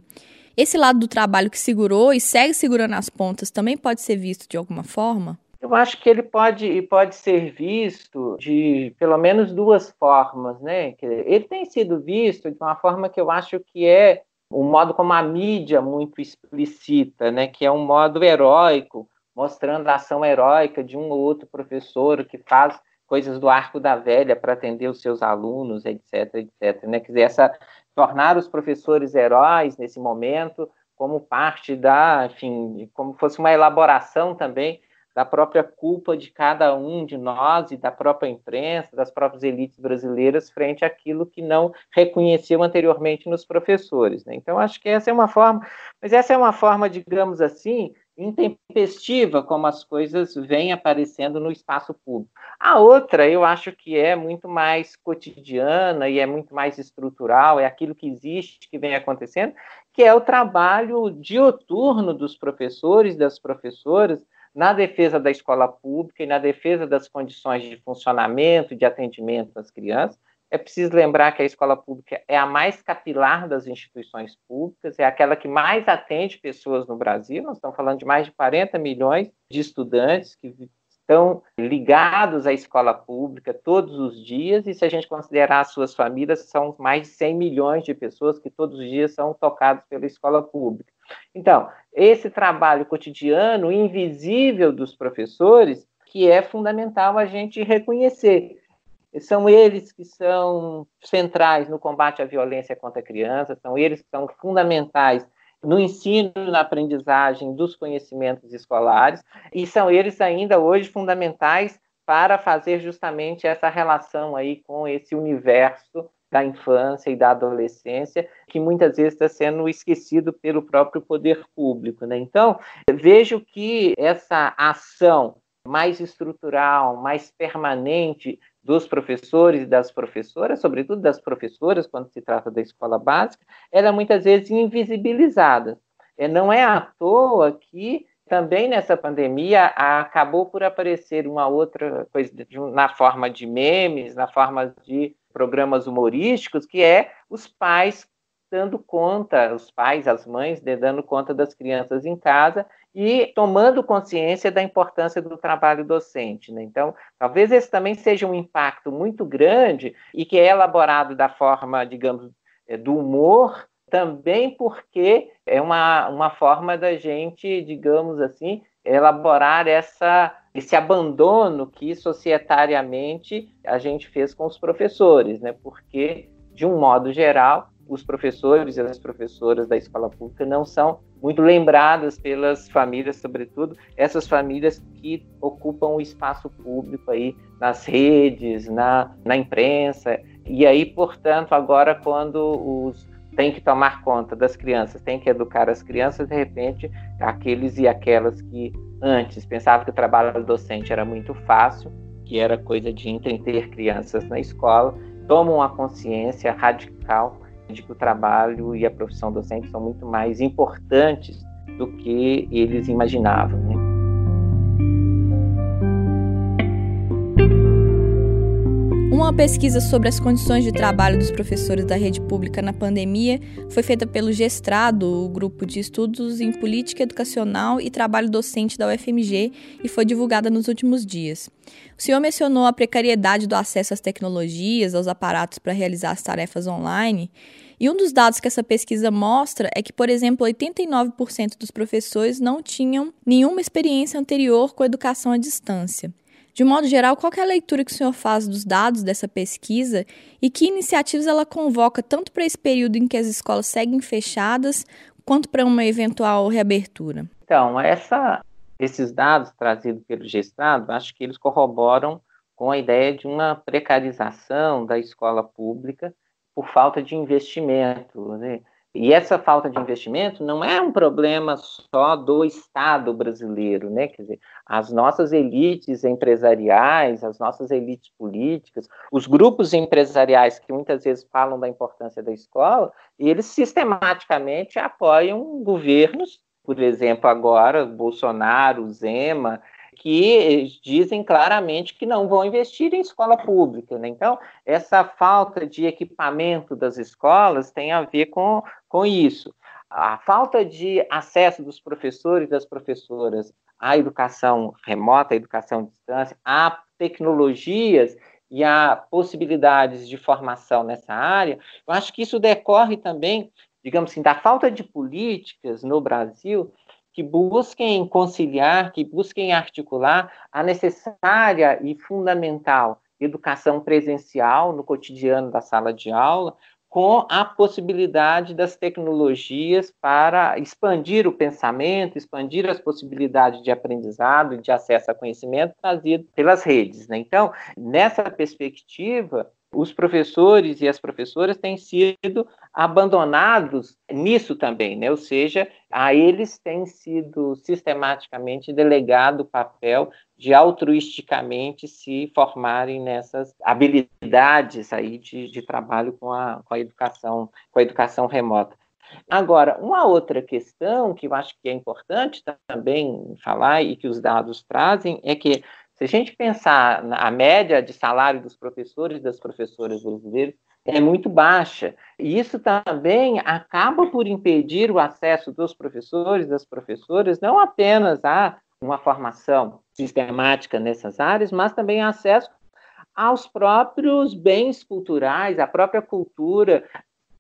Esse 0.57 0.79
lado 0.79 1.01
do 1.01 1.09
trabalho 1.09 1.51
que 1.51 1.59
segurou 1.59 2.13
e 2.13 2.21
segue 2.21 2.55
segurando 2.55 2.95
as 2.95 3.11
pontas 3.11 3.51
também 3.51 3.77
pode 3.77 4.01
ser 4.01 4.17
visto 4.17 4.49
de 4.49 4.57
alguma 4.57 4.85
forma? 4.85 5.39
Eu 5.75 5.79
acho 5.79 6.01
que 6.01 6.09
ele 6.09 6.23
pode, 6.23 6.83
pode 6.83 7.17
ser 7.17 7.51
visto 7.51 8.37
de 8.39 8.95
pelo 8.97 9.19
menos 9.19 9.53
duas 9.53 9.91
formas, 9.99 10.61
né? 10.61 10.95
Ele 11.03 11.45
tem 11.49 11.65
sido 11.65 12.01
visto 12.01 12.49
de 12.49 12.57
uma 12.61 12.77
forma 12.77 13.09
que 13.09 13.21
eu 13.21 13.29
acho 13.29 13.59
que 13.59 13.85
é 13.85 14.23
o 14.49 14.63
um 14.63 14.71
modo 14.71 14.95
como 14.95 15.13
a 15.13 15.21
mídia 15.21 15.83
muito 15.83 16.21
explicita, 16.21 17.33
né? 17.33 17.49
Que 17.49 17.67
é 17.67 17.73
um 17.73 17.85
modo 17.85 18.23
heróico, 18.23 19.09
mostrando 19.35 19.89
a 19.89 19.97
ação 19.97 20.25
heróica 20.25 20.85
de 20.85 20.97
um 20.97 21.11
ou 21.11 21.19
outro 21.19 21.49
professor 21.49 22.25
que 22.25 22.39
faz 22.39 22.81
coisas 23.05 23.41
do 23.41 23.49
arco 23.49 23.81
da 23.81 23.97
velha 23.97 24.37
para 24.37 24.53
atender 24.53 24.87
os 24.87 25.03
seus 25.03 25.23
alunos, 25.23 25.85
etc, 25.85 26.35
etc. 26.35 26.85
Né? 26.85 27.01
Quer 27.01 27.09
dizer, 27.09 27.21
essa, 27.23 27.59
tornar 27.97 28.37
os 28.37 28.47
professores 28.47 29.13
heróis 29.17 29.77
nesse 29.77 29.99
momento 29.99 30.71
como 30.95 31.19
parte 31.19 31.75
da, 31.75 32.27
enfim, 32.27 32.89
como 32.95 33.15
fosse 33.15 33.41
uma 33.41 33.53
elaboração 33.53 34.37
também 34.37 34.81
da 35.15 35.25
própria 35.25 35.63
culpa 35.63 36.17
de 36.17 36.31
cada 36.31 36.75
um 36.75 37.07
de 37.07 37.17
nós 37.17 37.71
e 37.71 37.77
da 37.77 37.93
própria 37.93 38.29
imprensa, 38.29 38.97
das 38.97 39.11
próprias 39.11 39.45
elites 39.45 39.79
brasileiras 39.79 40.51
frente 40.51 40.85
àquilo 40.85 41.25
que 41.25 41.41
não 41.41 41.73
reconheciam 41.93 42.63
anteriormente 42.63 43.29
nos 43.29 43.45
professores. 43.45 44.25
Né? 44.25 44.35
Então, 44.35 44.59
acho 44.59 44.81
que 44.81 44.89
essa 44.89 45.11
é 45.11 45.13
uma 45.13 45.29
forma, 45.29 45.65
mas 46.03 46.13
essa 46.13 46.35
é 46.35 46.37
uma 46.37 46.53
forma, 46.53 46.91
digamos 46.91 47.41
assim, 47.41 47.95
intempestiva 48.17 49.43
como 49.43 49.67
as 49.67 49.83
coisas 49.83 50.35
vêm 50.35 50.73
aparecendo 50.73 51.41
no 51.41 51.51
espaço 51.51 51.95
público. 52.05 52.33
A 52.59 52.79
outra, 52.79 53.29
eu 53.29 53.45
acho 53.45 53.73
que 53.73 53.97
é 53.97 54.15
muito 54.15 54.49
mais 54.49 54.95
cotidiana 54.97 56.09
e 56.09 56.19
é 56.19 56.27
muito 56.27 56.55
mais 56.55 56.79
estrutural, 56.79 57.59
é 57.59 57.67
aquilo 57.67 57.95
que 57.95 58.09
existe, 58.09 58.69
que 58.69 58.79
vem 58.79 58.95
acontecendo, 58.95 59.53
que 59.93 60.03
é 60.03 60.15
o 60.15 60.21
trabalho 60.21 61.11
dioturno 61.11 62.15
dos 62.15 62.37
professores, 62.37 63.17
das 63.17 63.39
professoras, 63.39 64.25
na 64.55 64.73
defesa 64.73 65.19
da 65.19 65.31
escola 65.31 65.67
pública 65.67 66.23
e 66.23 66.27
na 66.27 66.39
defesa 66.39 66.87
das 66.87 67.09
condições 67.09 67.65
de 67.65 67.77
funcionamento 67.79 68.73
e 68.73 68.77
de 68.77 68.85
atendimento 68.85 69.53
das 69.53 69.71
crianças. 69.71 70.19
É 70.51 70.57
preciso 70.59 70.95
lembrar 70.95 71.33
que 71.33 71.43
a 71.43 71.45
escola 71.45 71.77
pública 71.77 72.23
é 72.29 72.37
a 72.37 72.47
mais 72.47 72.81
capilar 72.81 73.49
das 73.49 73.67
instituições 73.67 74.39
públicas, 74.47 74.99
é 75.01 75.05
aquela 75.05 75.35
que 75.35 75.49
mais 75.49 75.89
atende 75.89 76.39
pessoas 76.39 76.87
no 76.87 76.97
Brasil. 76.97 77.43
Nós 77.43 77.57
estamos 77.57 77.77
falando 77.77 77.99
de 77.99 78.05
mais 78.05 78.27
de 78.27 78.33
40 78.33 78.79
milhões 78.79 79.33
de 79.51 79.59
estudantes 79.59 80.37
que 80.37 80.55
estão 80.89 81.43
ligados 81.59 82.47
à 82.47 82.53
escola 82.53 82.95
pública 82.95 83.53
todos 83.53 83.99
os 83.99 84.25
dias, 84.25 84.67
e 84.69 84.75
se 84.75 84.85
a 84.85 84.89
gente 84.89 85.09
considerar 85.09 85.61
as 85.61 85.73
suas 85.73 85.93
famílias, 85.93 86.49
são 86.49 86.75
mais 86.79 87.03
de 87.03 87.09
100 87.09 87.35
milhões 87.35 87.83
de 87.83 87.93
pessoas 87.93 88.39
que 88.39 88.49
todos 88.49 88.79
os 88.79 88.89
dias 88.89 89.13
são 89.13 89.35
tocadas 89.35 89.85
pela 89.87 90.07
escola 90.07 90.41
pública. 90.41 90.94
Então, 91.35 91.69
esse 91.93 92.31
trabalho 92.31 92.87
cotidiano, 92.87 93.71
invisível 93.71 94.73
dos 94.73 94.95
professores, 94.95 95.87
que 96.07 96.31
é 96.31 96.43
fundamental 96.43 97.19
a 97.19 97.27
gente 97.27 97.63
reconhecer. 97.63 98.61
são 99.21 99.49
eles 99.49 99.93
que 99.93 100.05
são 100.05 100.87
centrais 101.03 101.69
no 101.69 101.79
combate 101.79 102.23
à 102.23 102.25
violência 102.25 102.75
contra 102.77 103.01
a 103.01 103.05
criança, 103.05 103.57
são 103.57 103.79
eles 103.79 104.03
que 104.03 104.09
são 104.09 104.29
fundamentais 104.41 105.27
no 105.63 105.79
ensino, 105.79 106.33
na 106.35 106.61
aprendizagem 106.61 107.55
dos 107.55 107.75
conhecimentos 107.75 108.53
escolares, 108.53 109.23
e 109.53 109.67
são 109.67 109.91
eles 109.91 110.21
ainda 110.21 110.59
hoje 110.59 110.89
fundamentais 110.91 111.81
para 112.05 112.39
fazer 112.39 112.81
justamente 112.81 113.47
essa 113.47 113.69
relação 113.69 114.37
aí 114.37 114.63
com 114.67 114.87
esse 114.87 115.15
universo 115.15 116.09
da 116.35 116.45
infância 116.45 117.11
e 117.11 117.17
da 117.17 117.31
adolescência, 117.31 118.29
que 118.49 118.59
muitas 118.59 118.97
vezes 118.97 119.13
está 119.13 119.29
sendo 119.29 119.69
esquecido 119.69 120.33
pelo 120.33 120.63
próprio 120.63 121.01
poder 121.01 121.45
público. 121.55 122.05
Né? 122.07 122.17
Então, 122.17 122.59
vejo 122.93 123.41
que 123.41 123.95
essa 123.97 124.53
ação 124.59 125.37
mais 125.65 126.01
estrutural, 126.01 126.97
mais 126.97 127.31
permanente 127.31 128.41
dos 128.61 128.85
professores 128.85 129.63
e 129.63 129.67
das 129.67 129.93
professoras, 129.93 130.61
sobretudo 130.61 131.01
das 131.01 131.21
professoras, 131.21 131.87
quando 131.87 132.09
se 132.09 132.21
trata 132.21 132.51
da 132.51 132.61
escola 132.61 132.99
básica, 132.99 133.47
ela 133.71 133.89
é 133.89 133.93
muitas 133.93 134.25
vezes 134.25 134.51
invisibilizada. 134.51 135.79
É, 136.19 136.27
não 136.27 136.53
é 136.53 136.65
à 136.65 136.81
toa 136.99 137.53
que 137.53 138.07
também 138.29 138.69
nessa 138.69 138.97
pandemia 138.97 139.67
acabou 139.67 140.47
por 140.47 140.65
aparecer 140.65 141.29
uma 141.29 141.47
outra 141.47 142.09
coisa 142.13 142.33
na 142.73 142.89
forma 142.89 143.31
de 143.31 143.47
memes, 143.47 144.17
na 144.17 144.27
forma 144.27 144.75
de 144.85 145.15
programas 145.35 145.87
humorísticos, 145.89 146.65
que 146.65 146.83
é 146.83 147.13
os 147.29 147.47
pais 147.47 148.09
dando 148.51 148.79
conta, 148.79 149.53
os 149.53 149.69
pais, 149.69 150.07
as 150.07 150.25
mães, 150.25 150.61
dando 150.61 151.03
conta 151.03 151.35
das 151.35 151.53
crianças 151.53 152.07
em 152.07 152.17
casa 152.17 152.65
e 152.95 153.33
tomando 153.35 153.83
consciência 153.83 154.53
da 154.53 154.63
importância 154.63 155.21
do 155.21 155.37
trabalho 155.37 155.85
docente. 155.85 156.53
Né? 156.53 156.63
Então, 156.63 156.95
talvez 157.19 157.51
esse 157.51 157.69
também 157.69 157.97
seja 157.97 158.29
um 158.29 158.35
impacto 158.35 158.93
muito 158.93 159.25
grande 159.25 159.97
e 160.15 160.25
que 160.25 160.39
é 160.39 160.47
elaborado 160.47 161.17
da 161.17 161.29
forma, 161.29 161.85
digamos, 161.85 162.31
eh, 162.69 162.77
do 162.77 162.97
humor, 162.97 163.69
também 163.91 164.51
porque 164.57 165.33
é 165.45 165.61
uma, 165.61 166.09
uma 166.09 166.31
forma 166.31 166.79
da 166.79 166.95
gente, 166.97 167.61
digamos 167.63 168.21
assim, 168.21 168.63
elaborar 168.85 169.67
essa, 169.67 170.35
esse 170.55 170.77
abandono 170.77 171.67
que 171.67 171.95
societariamente 171.95 173.49
a 173.67 173.79
gente 173.79 174.09
fez 174.09 174.35
com 174.35 174.47
os 174.47 174.59
professores, 174.59 175.41
né? 175.41 175.55
porque, 175.63 176.29
de 176.53 176.67
um 176.67 176.79
modo 176.79 177.13
geral, 177.13 177.71
os 177.89 178.03
professores 178.03 178.77
e 178.77 178.81
as 178.81 178.99
professoras 178.99 179.67
da 179.67 179.77
escola 179.77 180.09
pública 180.09 180.45
não 180.47 180.65
são 180.65 181.01
muito 181.23 181.41
lembradas 181.41 182.19
pelas 182.19 182.69
famílias, 182.69 183.17
sobretudo 183.17 183.77
essas 183.97 184.27
famílias 184.27 184.83
que 184.95 185.27
ocupam 185.41 185.89
o 185.89 186.01
espaço 186.01 186.51
público 186.51 187.11
aí 187.11 187.37
nas 187.61 187.85
redes, 187.87 188.69
na, 188.69 189.15
na 189.25 189.37
imprensa. 189.37 190.21
E 190.47 190.67
aí, 190.67 190.85
portanto, 190.85 191.55
agora 191.55 191.95
quando 191.95 192.87
os 192.87 193.09
tem 193.37 193.53
que 193.53 193.61
tomar 193.61 194.03
conta 194.03 194.37
das 194.37 194.57
crianças, 194.57 195.01
tem 195.03 195.19
que 195.19 195.29
educar 195.29 195.69
as 195.69 195.83
crianças, 195.83 196.29
de 196.29 196.35
repente, 196.35 196.91
aqueles 197.21 197.79
e 197.79 197.89
aquelas 197.89 198.41
que 198.41 198.73
antes 199.03 199.45
pensavam 199.45 199.85
que 199.85 199.91
o 199.91 199.95
trabalho 199.95 200.45
docente 200.45 200.93
era 200.93 201.05
muito 201.05 201.35
fácil, 201.35 201.93
que 202.25 202.39
era 202.39 202.57
coisa 202.57 202.93
de 202.93 203.11
entreter 203.11 203.69
crianças 203.71 204.25
na 204.25 204.39
escola, 204.41 204.95
tomam 205.29 205.63
a 205.63 205.69
consciência 205.69 206.53
radical 206.53 207.41
de 207.69 207.83
que 207.83 207.93
o 207.93 207.95
trabalho 207.95 208.75
e 208.77 208.87
a 208.87 208.91
profissão 208.91 209.33
docente 209.33 209.69
são 209.71 209.81
muito 209.81 210.07
mais 210.07 210.41
importantes 210.41 211.43
do 211.79 211.89
que 211.97 212.49
eles 212.51 212.89
imaginavam. 212.89 213.59
Né? 213.61 213.84
Uma 219.25 219.33
pesquisa 219.33 219.81
sobre 219.81 220.07
as 220.07 220.21
condições 220.21 220.65
de 220.65 220.71
trabalho 220.71 221.19
dos 221.19 221.31
professores 221.31 221.87
da 221.87 221.97
rede 221.97 222.21
pública 222.21 222.61
na 222.61 222.75
pandemia 222.75 223.41
foi 223.71 223.83
feita 223.83 224.07
pelo 224.07 224.31
Gestrado, 224.31 225.11
o 225.11 225.31
grupo 225.31 225.65
de 225.65 225.81
estudos 225.81 226.43
em 226.43 226.53
política 226.53 227.05
educacional 227.05 227.81
e 227.81 227.89
trabalho 227.89 228.29
docente 228.29 228.77
da 228.77 228.87
UFMG, 228.87 229.51
e 229.83 229.89
foi 229.89 230.05
divulgada 230.05 230.51
nos 230.51 230.69
últimos 230.69 231.07
dias. 231.07 231.49
O 231.99 232.03
senhor 232.03 232.21
mencionou 232.21 232.67
a 232.67 232.73
precariedade 232.73 233.47
do 233.47 233.55
acesso 233.55 233.95
às 233.95 234.01
tecnologias, 234.01 234.95
aos 234.95 235.09
aparatos 235.09 235.59
para 235.59 235.73
realizar 235.73 236.11
as 236.11 236.23
tarefas 236.23 236.67
online. 236.67 237.31
E 237.81 237.89
um 237.89 237.97
dos 237.97 238.13
dados 238.13 238.41
que 238.41 238.47
essa 238.47 238.63
pesquisa 238.63 239.11
mostra 239.11 239.71
é 239.75 239.83
que, 239.83 239.93
por 239.93 240.11
exemplo, 240.11 240.47
89% 240.47 241.57
dos 241.59 241.71
professores 241.71 242.41
não 242.41 242.63
tinham 242.63 243.11
nenhuma 243.25 243.63
experiência 243.63 244.21
anterior 244.21 244.75
com 244.75 244.85
educação 244.85 245.33
à 245.33 245.39
distância. 245.39 246.13
De 246.55 246.63
modo 246.63 246.87
geral, 246.87 247.17
qual 247.17 247.33
é 247.37 247.41
a 247.41 247.47
leitura 247.47 247.85
que 247.85 247.91
o 247.91 247.95
senhor 247.95 248.13
faz 248.13 248.47
dos 248.47 248.65
dados 248.65 249.03
dessa 249.03 249.27
pesquisa 249.27 250.07
e 250.41 250.49
que 250.49 250.69
iniciativas 250.69 251.27
ela 251.27 251.45
convoca 251.45 252.01
tanto 252.01 252.31
para 252.31 252.45
esse 252.45 252.57
período 252.57 252.95
em 252.95 253.09
que 253.09 253.17
as 253.17 253.27
escolas 253.27 253.67
seguem 253.67 254.01
fechadas, 254.01 254.87
quanto 255.25 255.49
para 255.49 255.65
uma 255.65 255.85
eventual 255.85 256.47
reabertura? 256.47 257.27
Então, 257.43 257.81
essa, 257.81 258.41
esses 258.79 259.11
dados 259.11 259.51
trazidos 259.59 260.05
pelo 260.05 260.25
Gestado, 260.25 260.93
acho 260.93 261.13
que 261.17 261.25
eles 261.25 261.37
corroboram 261.37 262.21
com 262.55 262.71
a 262.71 262.79
ideia 262.79 263.13
de 263.13 263.27
uma 263.27 263.57
precarização 263.57 264.87
da 264.87 264.97
escola 264.97 265.43
pública 265.43 266.15
por 266.55 266.69
falta 266.69 267.03
de 267.03 267.17
investimento. 267.17 268.37
Né? 268.37 268.61
E 268.95 269.13
essa 269.13 269.41
falta 269.41 269.69
de 269.69 269.77
investimento 269.77 270.45
não 270.45 270.63
é 270.63 270.81
um 270.81 270.93
problema 270.93 271.57
só 271.57 272.15
do 272.15 272.45
Estado 272.45 273.13
brasileiro, 273.13 273.91
né? 273.91 274.07
Quer 274.07 274.23
dizer, 274.23 274.41
as 274.65 274.93
nossas 274.93 275.33
elites 275.33 276.05
empresariais, 276.05 277.25
as 277.25 277.37
nossas 277.41 277.73
elites 277.73 278.13
políticas, 278.17 278.87
os 279.11 279.27
grupos 279.27 279.75
empresariais 279.75 280.61
que 280.61 280.73
muitas 280.73 281.03
vezes 281.03 281.27
falam 281.33 281.59
da 281.59 281.69
importância 281.69 282.23
da 282.23 282.33
escola, 282.33 282.93
eles 283.19 283.47
sistematicamente 283.47 284.79
apoiam 284.79 285.43
governos, 285.65 286.41
por 286.63 286.81
exemplo, 286.81 287.29
agora 287.29 287.85
Bolsonaro, 287.85 288.89
Zema, 288.91 289.61
que 289.95 290.79
dizem 290.83 291.23
claramente 291.23 291.95
que 291.95 292.05
não 292.05 292.29
vão 292.29 292.45
investir 292.45 292.93
em 292.93 293.01
escola 293.01 293.37
pública. 293.37 293.99
Né? 293.99 294.09
Então, 294.09 294.39
essa 294.67 295.05
falta 295.05 295.67
de 295.67 295.87
equipamento 295.87 296.75
das 296.77 296.99
escolas 296.99 297.71
tem 297.71 297.93
a 297.93 298.03
ver 298.03 298.27
com, 298.27 298.63
com 298.89 299.07
isso. 299.07 299.55
A 299.89 300.19
falta 300.19 300.65
de 300.65 301.07
acesso 301.11 301.63
dos 301.63 301.81
professores 301.81 302.49
e 302.49 302.51
das 302.51 302.65
professoras 302.65 303.53
à 303.79 303.97
educação 303.97 304.75
remota, 304.85 305.35
à 305.35 305.37
educação 305.37 305.81
à 305.81 305.83
distância, 305.83 306.37
a 306.45 306.81
tecnologias 306.99 308.17
e 308.51 308.63
a 308.63 308.97
possibilidades 309.11 310.09
de 310.09 310.17
formação 310.17 310.85
nessa 310.85 311.13
área, 311.13 311.59
eu 311.87 311.95
acho 311.95 312.13
que 312.13 312.23
isso 312.23 312.39
decorre 312.39 312.97
também, 312.97 313.51
digamos 313.83 314.11
assim, 314.11 314.23
da 314.23 314.35
falta 314.35 314.71
de 314.71 314.85
políticas 314.85 315.83
no 315.83 316.01
Brasil 316.01 316.73
que 317.15 317.23
busquem 317.23 318.07
conciliar, 318.07 318.93
que 318.93 319.05
busquem 319.05 319.53
articular 319.53 320.31
a 320.53 320.63
necessária 320.63 321.79
e 321.83 321.95
fundamental 321.95 323.01
educação 323.21 323.81
presencial 323.81 324.73
no 324.73 324.83
cotidiano 324.83 325.51
da 325.51 325.61
sala 325.61 325.93
de 325.93 326.11
aula, 326.11 326.57
com 326.89 327.27
a 327.29 327.45
possibilidade 327.45 328.55
das 328.55 328.77
tecnologias 328.77 329.93
para 330.01 330.57
expandir 330.59 331.27
o 331.27 331.33
pensamento, 331.33 332.17
expandir 332.17 332.69
as 332.69 332.79
possibilidades 332.79 333.63
de 333.63 333.71
aprendizado 333.71 334.55
e 334.55 334.61
de 334.61 334.71
acesso 334.71 335.11
a 335.11 335.15
conhecimento 335.15 335.75
trazido 335.81 336.25
pelas 336.37 336.63
redes. 336.63 337.09
Né? 337.09 337.19
Então, 337.19 337.53
nessa 337.77 338.31
perspectiva, 338.31 339.51
os 339.75 339.93
professores 339.93 340.81
e 340.81 340.89
as 340.89 340.99
professoras 340.99 341.57
têm 341.57 341.77
sido 341.77 342.47
abandonados 342.73 343.97
nisso 344.11 344.57
também, 344.57 344.97
né? 344.97 345.11
ou 345.11 345.17
seja, 345.17 345.69
a 345.91 346.15
eles 346.15 346.59
tem 346.59 346.87
sido 346.87 347.55
sistematicamente 347.57 348.73
delegado 348.73 349.41
o 349.41 349.45
papel 349.45 350.11
de 350.37 350.53
altruisticamente 350.53 351.87
se 351.87 352.31
formarem 352.35 353.01
nessas 353.01 353.55
habilidades 353.63 354.93
aí 354.93 355.19
de, 355.19 355.51
de 355.51 355.63
trabalho 355.63 356.13
com 356.15 356.33
a, 356.33 356.63
com 356.65 356.75
a 356.75 356.79
educação 356.79 357.51
com 357.71 357.79
a 357.79 357.83
educação 357.83 358.27
remota. 358.27 358.77
Agora, 359.31 359.79
uma 359.81 360.05
outra 360.05 360.43
questão 360.43 361.15
que 361.15 361.27
eu 361.27 361.35
acho 361.35 361.55
que 361.63 361.69
é 361.69 361.73
importante 361.73 362.43
também 362.67 363.35
falar 363.43 363.83
e 363.83 363.97
que 363.97 364.09
os 364.09 364.21
dados 364.21 364.63
trazem 364.63 365.21
é 365.23 365.35
que 365.35 365.63
se 365.95 366.05
a 366.05 366.09
gente 366.09 366.37
pensar 366.37 367.03
na 367.03 367.31
média 367.31 367.83
de 367.83 367.93
salário 367.93 368.41
dos 368.41 368.57
professores 368.57 369.19
e 369.19 369.23
das 369.23 369.39
professoras 369.39 370.03
brasileiros, 370.03 370.55
é 370.85 371.01
muito 371.01 371.29
baixa. 371.29 371.95
E 372.19 372.39
isso 372.39 372.59
também 372.59 373.41
acaba 373.45 374.07
por 374.07 374.27
impedir 374.27 374.91
o 374.91 374.99
acesso 374.99 375.53
dos 375.53 375.73
professores 375.73 376.47
das 376.47 376.65
professoras 376.65 377.41
não 377.41 377.59
apenas 377.59 378.25
a 378.25 378.59
uma 378.81 378.99
formação 378.99 379.81
sistemática 379.93 380.79
nessas 380.79 381.19
áreas, 381.19 381.51
mas 381.51 381.73
também 381.73 382.03
acesso 382.03 382.51
aos 383.15 383.47
próprios 383.47 384.35
bens 384.35 384.83
culturais, 384.83 385.59
à 385.59 385.67
própria 385.67 386.03
cultura 386.03 386.85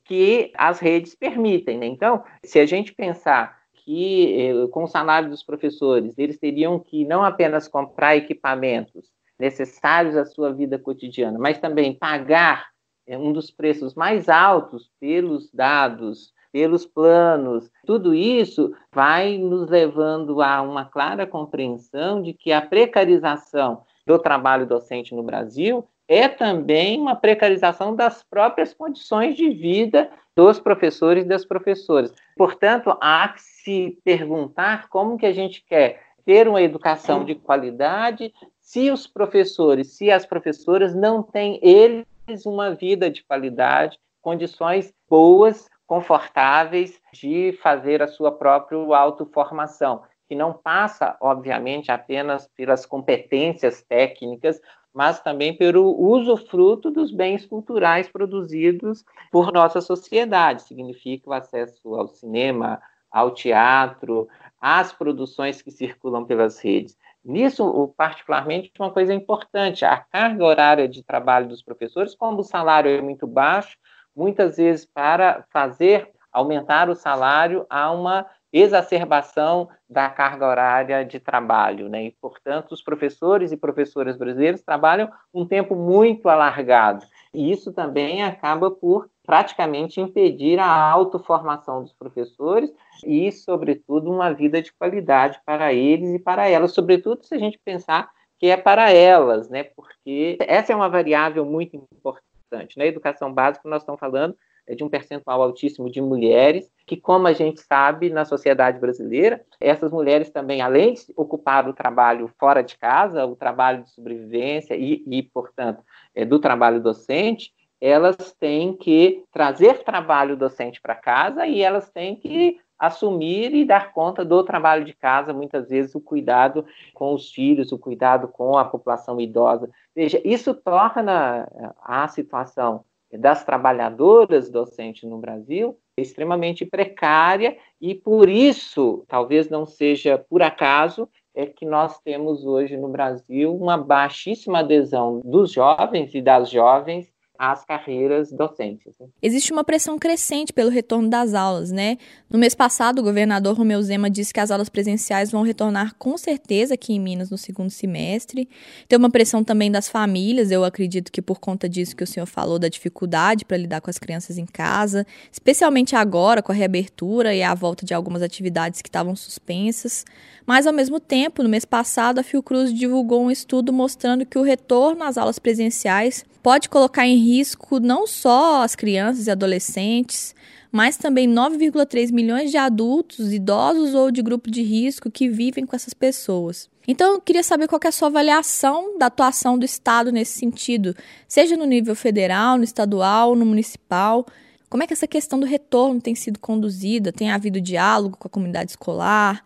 que 0.05 0.53
as 0.57 0.79
redes 0.79 1.15
permitem. 1.15 1.79
Né? 1.79 1.87
Então, 1.87 2.23
se 2.43 2.59
a 2.59 2.67
gente 2.67 2.95
pensar 2.95 3.64
que, 3.85 4.35
eh, 4.35 4.69
com 4.69 4.85
o 4.85 4.89
salário 4.89 5.29
dos 5.29 5.43
professores, 5.43 6.19
eles 6.19 6.39
teriam 6.39 6.79
que 6.79 7.05
não 7.05 7.23
apenas 7.23 7.69
comprar 7.69 8.17
equipamentos 8.17 9.13
necessários 9.39 10.17
à 10.17 10.25
sua 10.25 10.53
vida 10.53 10.79
cotidiana, 10.79 11.39
mas 11.39 11.59
também 11.59 11.95
pagar 11.95 12.69
é, 13.07 13.19
um 13.19 13.33
dos 13.33 13.51
preços 13.51 13.95
mais 13.95 14.29
altos 14.29 14.91
pelos 14.99 15.51
dados, 15.53 16.33
pelos 16.51 16.87
planos, 16.87 17.71
tudo 17.85 18.15
isso 18.15 18.73
vai 18.93 19.37
nos 19.37 19.69
levando 19.69 20.41
a 20.41 20.63
uma 20.63 20.85
clara 20.85 21.27
compreensão 21.27 22.23
de 22.23 22.33
que 22.33 22.53
a 22.53 22.63
precarização 22.63 23.83
do 24.07 24.19
trabalho 24.19 24.67
docente 24.67 25.15
no 25.15 25.23
Brasil 25.23 25.87
é 26.07 26.29
também 26.29 27.01
uma 27.01 27.17
precarização 27.17 27.95
das 27.95 28.23
próprias 28.23 28.73
condições 28.73 29.37
de 29.37 29.51
vida 29.51 30.11
dos 30.37 30.59
professores 30.59 31.25
e 31.25 31.29
das 31.29 31.45
professoras. 31.45 32.13
Portanto, 32.37 32.97
há 33.01 33.29
que 33.29 33.43
se 33.43 33.99
perguntar 34.05 34.89
como 34.89 35.17
que 35.17 35.27
a 35.27 35.33
gente 35.33 35.65
quer 35.65 36.03
ter 36.25 36.49
uma 36.49 36.63
educação 36.63 37.25
de 37.25 37.35
qualidade 37.35 38.33
se 38.61 38.91
os 38.91 39.07
professores, 39.07 39.97
se 39.97 40.11
as 40.11 40.25
professoras 40.27 40.95
não 40.95 41.23
têm 41.23 41.61
eles 41.63 42.07
uma 42.47 42.75
vida 42.75 43.11
de 43.11 43.23
qualidade, 43.23 43.99
condições 44.23 44.93
boas, 45.09 45.69
confortáveis 45.87 46.99
de 47.13 47.53
fazer 47.63 48.03
a 48.03 48.09
sua 48.09 48.33
própria 48.33 48.79
autoformação, 48.97 50.03
que 50.27 50.35
não 50.35 50.55
passa, 50.55 51.17
obviamente, 51.21 51.93
apenas 51.93 52.49
pelas 52.57 52.87
competências 52.87 53.83
técnicas, 53.83 54.59
mas 54.95 55.21
também 55.21 55.57
pelo 55.57 56.01
uso 56.01 56.37
fruto 56.37 56.91
dos 56.91 57.11
bens 57.11 57.45
culturais 57.45 58.09
produzidos 58.09 59.05
por 59.33 59.53
nossa 59.53 59.81
sociedade. 59.81 60.63
Significa 60.63 61.29
o 61.29 61.33
acesso 61.33 61.95
ao 61.97 62.07
cinema, 62.07 62.81
ao 63.11 63.33
teatro, 63.33 64.29
às 64.61 64.93
produções 64.93 65.61
que 65.61 65.71
circulam 65.71 66.25
pelas 66.25 66.61
redes. 66.61 66.97
Nisso, 67.25 67.93
particularmente, 67.97 68.71
uma 68.79 68.93
coisa 68.93 69.13
importante, 69.13 69.85
a 69.85 69.97
carga 69.97 70.45
horária 70.45 70.89
de 70.89 71.03
trabalho 71.03 71.49
dos 71.49 71.63
professores, 71.63 72.15
como 72.15 72.41
o 72.41 72.45
salário 72.45 72.91
é 72.91 73.01
muito 73.01 73.27
baixo, 73.27 73.77
muitas 74.15 74.59
vezes 74.59 74.87
para 74.87 75.45
fazer 75.51 76.11
aumentar 76.31 76.89
o 76.91 76.95
salário 76.95 77.67
há 77.69 77.91
uma 77.91 78.27
exacerbação 78.57 79.69
da 79.91 80.09
carga 80.09 80.47
horária 80.47 81.05
de 81.05 81.19
trabalho, 81.19 81.89
né? 81.89 82.05
E, 82.05 82.11
portanto, 82.13 82.71
os 82.71 82.81
professores 82.81 83.51
e 83.51 83.57
professoras 83.57 84.17
brasileiros 84.17 84.63
trabalham 84.63 85.11
um 85.35 85.45
tempo 85.45 85.75
muito 85.75 86.29
alargado. 86.29 87.05
E 87.35 87.51
isso 87.51 87.73
também 87.73 88.23
acaba 88.23 88.71
por 88.71 89.11
praticamente 89.27 90.01
impedir 90.01 90.61
a 90.61 90.69
autoformação 90.69 91.83
dos 91.83 91.93
professores 91.93 92.73
e, 93.05 93.33
sobretudo, 93.33 94.09
uma 94.09 94.33
vida 94.33 94.63
de 94.63 94.73
qualidade 94.73 95.41
para 95.45 95.73
eles 95.73 96.15
e 96.15 96.19
para 96.21 96.49
elas, 96.49 96.73
sobretudo 96.73 97.25
se 97.25 97.35
a 97.35 97.39
gente 97.39 97.59
pensar 97.59 98.09
que 98.39 98.47
é 98.47 98.57
para 98.57 98.93
elas, 98.93 99.49
né? 99.49 99.65
Porque 99.65 100.39
essa 100.41 100.73
é 100.73 100.77
uma 100.77 100.89
variável 100.89 101.45
muito 101.45 101.75
importante. 101.75 102.79
Na 102.79 102.87
educação 102.87 103.33
básica, 103.33 103.69
nós 103.69 103.83
estamos 103.83 103.99
falando 103.99 104.37
de 104.69 104.85
um 104.85 104.89
percentual 104.89 105.43
altíssimo 105.43 105.91
de 105.91 106.01
mulheres, 106.01 106.71
que, 106.87 106.97
como 106.97 107.27
a 107.27 107.33
gente 107.33 107.61
sabe, 107.61 108.11
na 108.11 108.25
sociedade 108.25 108.79
brasileira, 108.79 109.45
essas 109.61 109.91
mulheres 109.91 110.31
também, 110.31 110.61
além 110.61 110.95
de 110.95 111.13
ocupar 111.17 111.69
o 111.69 111.75
trabalho 111.75 112.31
fora 112.39 112.63
de 112.63 112.77
casa, 112.79 113.27
o 113.27 113.37
trabalho 113.37 113.83
de 113.83 113.91
sobrevivência 113.91 114.75
e, 114.75 115.03
e 115.07 115.23
portanto, 115.23 115.83
é, 116.15 116.25
do 116.25 116.39
trabalho 116.39 116.81
docente, 116.81 117.53
elas 117.81 118.33
têm 118.39 118.75
que 118.75 119.25
trazer 119.31 119.83
trabalho 119.85 120.37
docente 120.37 120.81
para 120.81 120.95
casa 120.95 121.47
e 121.47 121.61
elas 121.61 121.91
têm 121.91 122.17
que 122.17 122.59
assumir 122.79 123.55
e 123.55 123.65
dar 123.65 123.93
conta 123.93 124.25
do 124.25 124.43
trabalho 124.43 124.85
de 124.85 124.95
casa, 124.95 125.33
muitas 125.33 125.69
vezes 125.69 125.95
o 125.95 126.01
cuidado 126.01 126.67
com 126.93 127.15
os 127.15 127.31
filhos, 127.31 127.73
o 127.73 127.79
cuidado 127.79 128.29
com 128.29 128.59
a 128.59 128.65
população 128.65 129.21
idosa. 129.21 129.71
Veja, 129.95 130.21
isso 130.25 130.55
torna 130.55 131.49
a 131.83 132.09
situação 132.09 132.85
das 133.19 133.45
trabalhadoras 133.45 134.51
docentes 134.51 135.09
no 135.09 135.19
Brasil 135.19 135.79
extremamente 135.97 136.65
precária 136.65 137.57
e 137.81 137.95
por 137.95 138.29
isso, 138.29 139.05
talvez 139.07 139.49
não 139.49 139.65
seja 139.65 140.19
por 140.19 140.43
acaso, 140.43 141.09
é 141.35 141.47
que 141.47 141.65
nós 141.65 141.99
temos 142.01 142.45
hoje 142.45 142.77
no 142.77 142.89
Brasil 142.89 143.55
uma 143.55 143.77
baixíssima 143.77 144.61
adesão 144.61 145.21
dos 145.25 145.53
jovens 145.53 146.15
e 146.15 146.23
das 146.23 146.51
jovens 146.51 147.13
às 147.39 147.65
carreiras 147.65 148.31
docentes. 148.31 148.95
Né? 148.99 149.07
Existe 149.21 149.53
uma 149.53 149.65
pressão 149.65 149.99
crescente 149.99 150.53
pelo 150.53 150.71
retorno 150.71 151.09
das 151.09 151.35
aulas, 151.35 151.73
né? 151.73 151.99
No 152.31 152.39
mês 152.39 152.55
passado, 152.55 153.01
o 153.01 153.03
governador 153.03 153.57
Romeu 153.57 153.83
Zema 153.83 154.09
disse 154.09 154.33
que 154.33 154.39
as 154.39 154.51
aulas 154.51 154.69
presenciais 154.69 155.31
vão 155.31 155.43
retornar 155.43 155.95
com 155.97 156.17
certeza 156.17 156.75
aqui 156.75 156.95
em 156.95 157.01
Minas 157.01 157.31
no 157.31 157.39
segundo 157.39 157.71
semestre. 157.71 158.49
Tem 158.89 158.99
uma 158.99 159.11
pressão 159.11 159.43
também 159.43 159.71
das 159.71 159.89
famílias, 159.89 160.51
eu 160.51 160.65
acredito 160.65 161.11
que 161.11 161.21
por 161.21 161.41
conta 161.41 161.69
disso 161.69 161.97
que 161.97 162.05
o 162.05 162.07
senhor 162.07 162.27
falou, 162.27 162.59
da 162.59 162.69
dificuldade 162.69 163.45
para 163.45 163.57
lidar 163.57 163.81
com 163.81 163.91
as 163.91 163.99
crianças 163.99 164.39
em 164.39 164.47
casa, 164.47 165.05
especialmente 165.33 165.97
agora 165.97 166.43
com 166.43 166.53
a 166.53 166.55
reabertura 166.55 167.35
e 167.35 167.43
a 167.43 167.55
volta 167.55 167.85
de 167.85 167.93
algumas 167.93 168.23
atividades 168.23 168.81
que 168.81 168.89
estavam 168.89 169.17
suspensas. 169.17 170.05
Mas, 170.47 170.67
ao 170.67 170.73
mesmo 170.73 171.01
tempo, 171.01 171.43
no 171.43 171.49
mês 171.49 171.65
passado, 171.65 172.19
a 172.19 172.23
Fiocruz 172.23 172.73
divulgou 172.73 173.23
um 173.23 173.31
estudo 173.31 173.73
mostrando 173.73 174.25
que 174.25 174.39
o 174.39 174.43
retorno 174.43 175.03
às 175.03 175.19
aulas 175.19 175.39
presenciais 175.39 176.25
pode 176.45 176.69
colocar 176.69 177.07
em 177.07 177.17
risco 177.17 177.81
não 177.81 178.07
só 178.07 178.63
as 178.63 178.77
crianças 178.77 179.27
e 179.27 179.31
adolescentes, 179.31 180.35
mas 180.71 180.99
também 180.99 181.27
9,3 181.27 182.13
milhões 182.13 182.51
de 182.51 182.59
adultos, 182.59 183.33
idosos 183.33 183.95
ou 183.95 184.11
de 184.11 184.21
grupo 184.21 184.51
de 184.51 184.63
risco 184.63 185.11
que 185.11 185.27
vivem 185.27 185.65
com 185.65 185.75
essas 185.75 185.95
pessoas. 185.95 186.69
Então, 186.87 187.15
eu 187.15 187.21
queria 187.23 187.43
saber 187.43 187.67
qual 187.67 187.81
é 187.83 187.89
a 187.89 187.93
sua 187.93 188.09
avaliação 188.09 188.99
da 188.99 189.07
atuação 189.07 189.59
do 189.59 189.65
Estado 189.65 190.13
nesse 190.13 190.39
sentido, 190.39 190.95
seja 191.27 191.57
no 191.57 191.65
nível 191.65 191.95
federal, 191.95 192.59
no 192.59 192.65
estadual, 192.65 193.35
no 193.35 193.47
municipal. 193.47 194.27
Como 194.69 194.83
é 194.83 194.87
que 194.87 194.93
essa 194.93 195.07
questão 195.07 195.41
do 195.41 195.47
retorno 195.47 195.99
tem 195.99 196.15
sido 196.15 196.39
conduzida? 196.39 197.11
Tem 197.11 197.31
havido 197.31 197.59
diálogo 197.59 198.19
com 198.19 198.29
a 198.29 198.31
comunidade 198.31 198.73
escolar? 198.73 199.43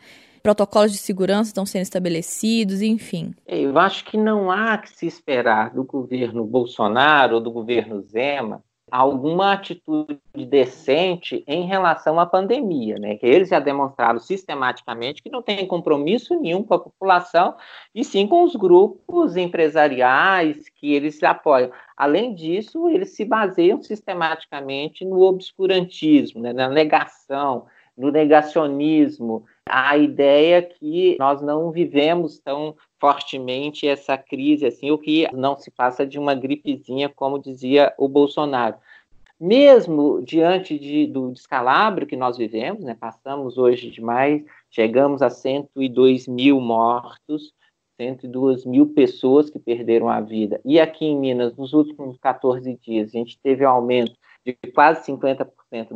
Protocolos 0.49 0.93
de 0.93 0.99
segurança 0.99 1.51
estão 1.51 1.67
sendo 1.67 1.83
estabelecidos, 1.83 2.81
enfim. 2.81 3.35
É, 3.47 3.61
eu 3.61 3.79
acho 3.79 4.03
que 4.03 4.17
não 4.17 4.51
há 4.51 4.79
que 4.79 4.89
se 4.91 5.07
esperar 5.07 5.75
do 5.75 5.85
governo 5.85 6.43
Bolsonaro 6.43 7.35
ou 7.35 7.41
do 7.41 7.51
governo 7.51 8.01
Zema 8.01 8.65
alguma 8.91 9.53
atitude 9.53 10.19
decente 10.35 11.45
em 11.47 11.67
relação 11.67 12.19
à 12.19 12.25
pandemia, 12.25 12.99
né? 12.99 13.17
Que 13.17 13.27
eles 13.27 13.51
já 13.51 13.61
demonstraram 13.61 14.19
sistematicamente 14.19 15.23
que 15.23 15.29
não 15.29 15.43
têm 15.43 15.67
compromisso 15.67 16.41
nenhum 16.41 16.63
com 16.63 16.73
a 16.73 16.79
população 16.79 17.55
e 17.95 18.03
sim 18.03 18.27
com 18.27 18.43
os 18.43 18.57
grupos 18.57 19.37
empresariais 19.37 20.71
que 20.71 20.95
eles 20.95 21.23
apoiam. 21.23 21.71
Além 21.95 22.35
disso, 22.35 22.89
eles 22.89 23.15
se 23.15 23.27
baseiam 23.27 23.83
sistematicamente 23.83 25.05
no 25.05 25.21
obscurantismo, 25.21 26.41
né? 26.41 26.55
na 26.55 26.71
negação, 26.71 27.67
no 27.99 28.13
negacionismo, 28.13 29.45
a 29.71 29.97
ideia 29.97 30.63
que 30.63 31.17
nós 31.19 31.41
não 31.41 31.71
vivemos 31.71 32.39
tão 32.39 32.77
fortemente 33.01 33.87
essa 33.87 34.19
crise 34.19 34.67
assim, 34.67 34.91
o 34.91 34.99
que 34.99 35.29
não 35.33 35.57
se 35.57 35.71
passa 35.71 36.07
de 36.07 36.19
uma 36.19 36.35
gripezinha, 36.35 37.09
como 37.09 37.39
dizia 37.39 37.95
o 37.97 38.09
Bolsonaro. 38.09 38.77
Mesmo 39.41 40.21
diante 40.23 40.77
de, 40.79 41.07
do 41.07 41.31
descalabro 41.31 42.07
que 42.07 42.17
nós 42.17 42.37
vivemos, 42.37 42.83
né, 42.83 42.97
passamos 42.99 43.57
hoje 43.57 43.89
de 43.89 44.01
mais, 44.01 44.45
chegamos 44.69 45.23
a 45.23 45.31
102 45.31 46.27
mil 46.27 46.61
mortos, 46.61 47.55
102 48.01 48.65
mil 48.65 48.87
pessoas 48.87 49.49
que 49.49 49.59
perderam 49.59 50.09
a 50.09 50.21
vida. 50.21 50.61
E 50.65 50.81
aqui 50.81 51.05
em 51.05 51.17
Minas, 51.19 51.57
nos 51.57 51.73
últimos 51.73 52.19
14 52.19 52.77
dias, 52.83 53.09
a 53.09 53.13
gente 53.13 53.39
teve 53.41 53.65
um 53.65 53.71
aumento 53.71 54.13
de 54.45 54.57
quase 54.73 55.07
50% 55.13 55.49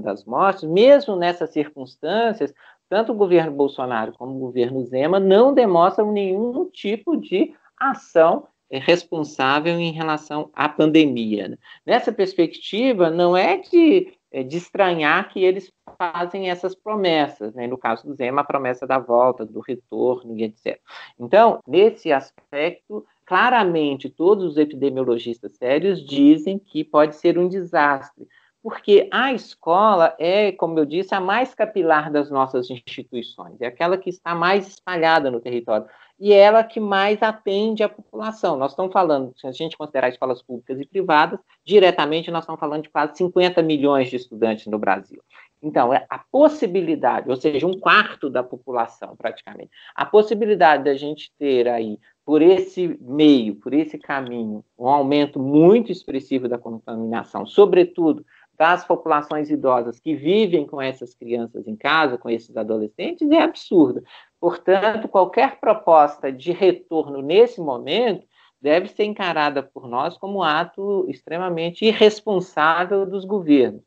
das 0.03 0.25
mortes, 0.25 0.65
mesmo 0.65 1.17
nessas 1.17 1.51
circunstâncias, 1.51 2.53
tanto 2.93 3.13
o 3.13 3.15
governo 3.15 3.53
Bolsonaro 3.53 4.13
como 4.13 4.37
o 4.37 4.39
governo 4.39 4.85
Zema 4.85 5.19
não 5.19 5.55
demonstram 5.55 6.13
nenhum 6.13 6.69
tipo 6.69 7.17
de 7.17 7.55
ação 7.75 8.47
responsável 8.71 9.81
em 9.81 9.93
relação 9.93 10.51
à 10.53 10.69
pandemia. 10.69 11.59
Nessa 11.87 12.13
perspectiva, 12.13 13.09
não 13.09 13.35
é 13.35 13.57
de, 13.57 14.13
é 14.31 14.43
de 14.43 14.59
estranhar 14.59 15.31
que 15.31 15.43
eles 15.43 15.73
fazem 15.97 16.51
essas 16.51 16.75
promessas, 16.75 17.55
né? 17.55 17.67
no 17.67 17.79
caso 17.79 18.07
do 18.07 18.15
Zema, 18.15 18.43
a 18.43 18.45
promessa 18.45 18.87
da 18.87 18.99
volta, 18.99 19.47
do 19.47 19.61
retorno 19.61 20.39
e 20.39 20.43
etc. 20.43 20.79
Então, 21.19 21.61
nesse 21.67 22.13
aspecto, 22.13 23.07
claramente, 23.25 24.11
todos 24.11 24.45
os 24.45 24.59
epidemiologistas 24.59 25.57
sérios 25.57 26.05
dizem 26.05 26.59
que 26.59 26.85
pode 26.85 27.17
ser 27.17 27.39
um 27.39 27.49
desastre, 27.49 28.29
porque 28.63 29.09
a 29.11 29.33
escola 29.33 30.15
é, 30.19 30.53
como 30.53 30.79
eu 30.79 30.85
disse, 30.87 31.15
a 31.15 31.21
mais 31.21 31.55
capilar 31.55 32.13
das 32.13 32.31
nossas 32.31 32.71
instituições, 32.71 33.61
é 33.61 33.67
aquela 33.67 33.99
que 33.99 34.09
está 34.09 34.35
mais 34.35 34.69
espalhada 34.69 35.31
no 35.31 35.41
território 35.41 35.87
e 36.21 36.33
é 36.33 36.39
ela 36.39 36.63
que 36.63 36.79
mais 36.79 37.21
atende 37.21 37.83
a 37.83 37.89
população. 37.89 38.57
Nós 38.57 38.71
estamos 38.73 38.93
falando, 38.93 39.35
se 39.37 39.45
a 39.47 39.51
gente 39.51 39.77
considerar 39.77 40.09
escolas 40.09 40.41
públicas 40.41 40.79
e 40.79 40.87
privadas, 40.87 41.41
diretamente 41.65 42.31
nós 42.31 42.45
estamos 42.45 42.61
falando 42.61 42.85
de 42.85 42.91
quase 42.91 43.17
50 43.17 43.61
milhões 43.63 44.09
de 44.09 44.17
estudantes 44.17 44.67
no 44.67 44.79
Brasil. 44.79 45.21
Então, 45.61 45.95
é 45.95 46.05
a 46.11 46.19
possibilidade, 46.19 47.31
ou 47.31 47.37
seja, 47.37 47.67
um 47.67 47.79
quarto 47.79 48.29
da 48.29 48.43
população, 48.43 49.17
praticamente, 49.17 49.71
a 49.95 50.05
possibilidade 50.05 50.85
da 50.85 50.95
gente 50.95 51.33
ter 51.39 51.69
aí 51.69 51.99
por 52.25 52.43
esse 52.43 52.97
meio, 53.01 53.57
por 53.57 53.73
esse 53.73 53.99
caminho, 53.99 54.65
um 54.79 54.89
aumento 54.89 55.41
muito 55.41 55.91
expressivo 55.91 56.49
da 56.49 56.59
contaminação, 56.59 57.47
sobretudo 57.47 58.25
das 58.63 58.85
populações 58.85 59.51
idosas 59.51 59.99
que 59.99 60.15
vivem 60.15 60.65
com 60.65 60.81
essas 60.81 61.17
crianças 61.17 61.67
em 61.67 61.75
casa, 61.75 62.17
com 62.17 62.31
esses 62.31 62.57
adolescentes, 62.57 63.29
é 63.29 63.43
absurda. 63.43 64.05
Portanto, 64.39 65.09
qualquer 65.09 65.59
proposta 65.59 66.31
de 66.31 66.53
retorno 66.53 67.21
nesse 67.21 67.61
momento 67.61 68.25
deve 68.61 68.87
ser 68.87 69.03
encarada 69.03 69.65
por 69.65 69.89
nós 69.89 70.17
como 70.17 70.39
um 70.39 70.43
ato 70.45 71.05
extremamente 71.09 71.85
irresponsável 71.85 73.05
dos 73.05 73.25
governos. 73.25 73.83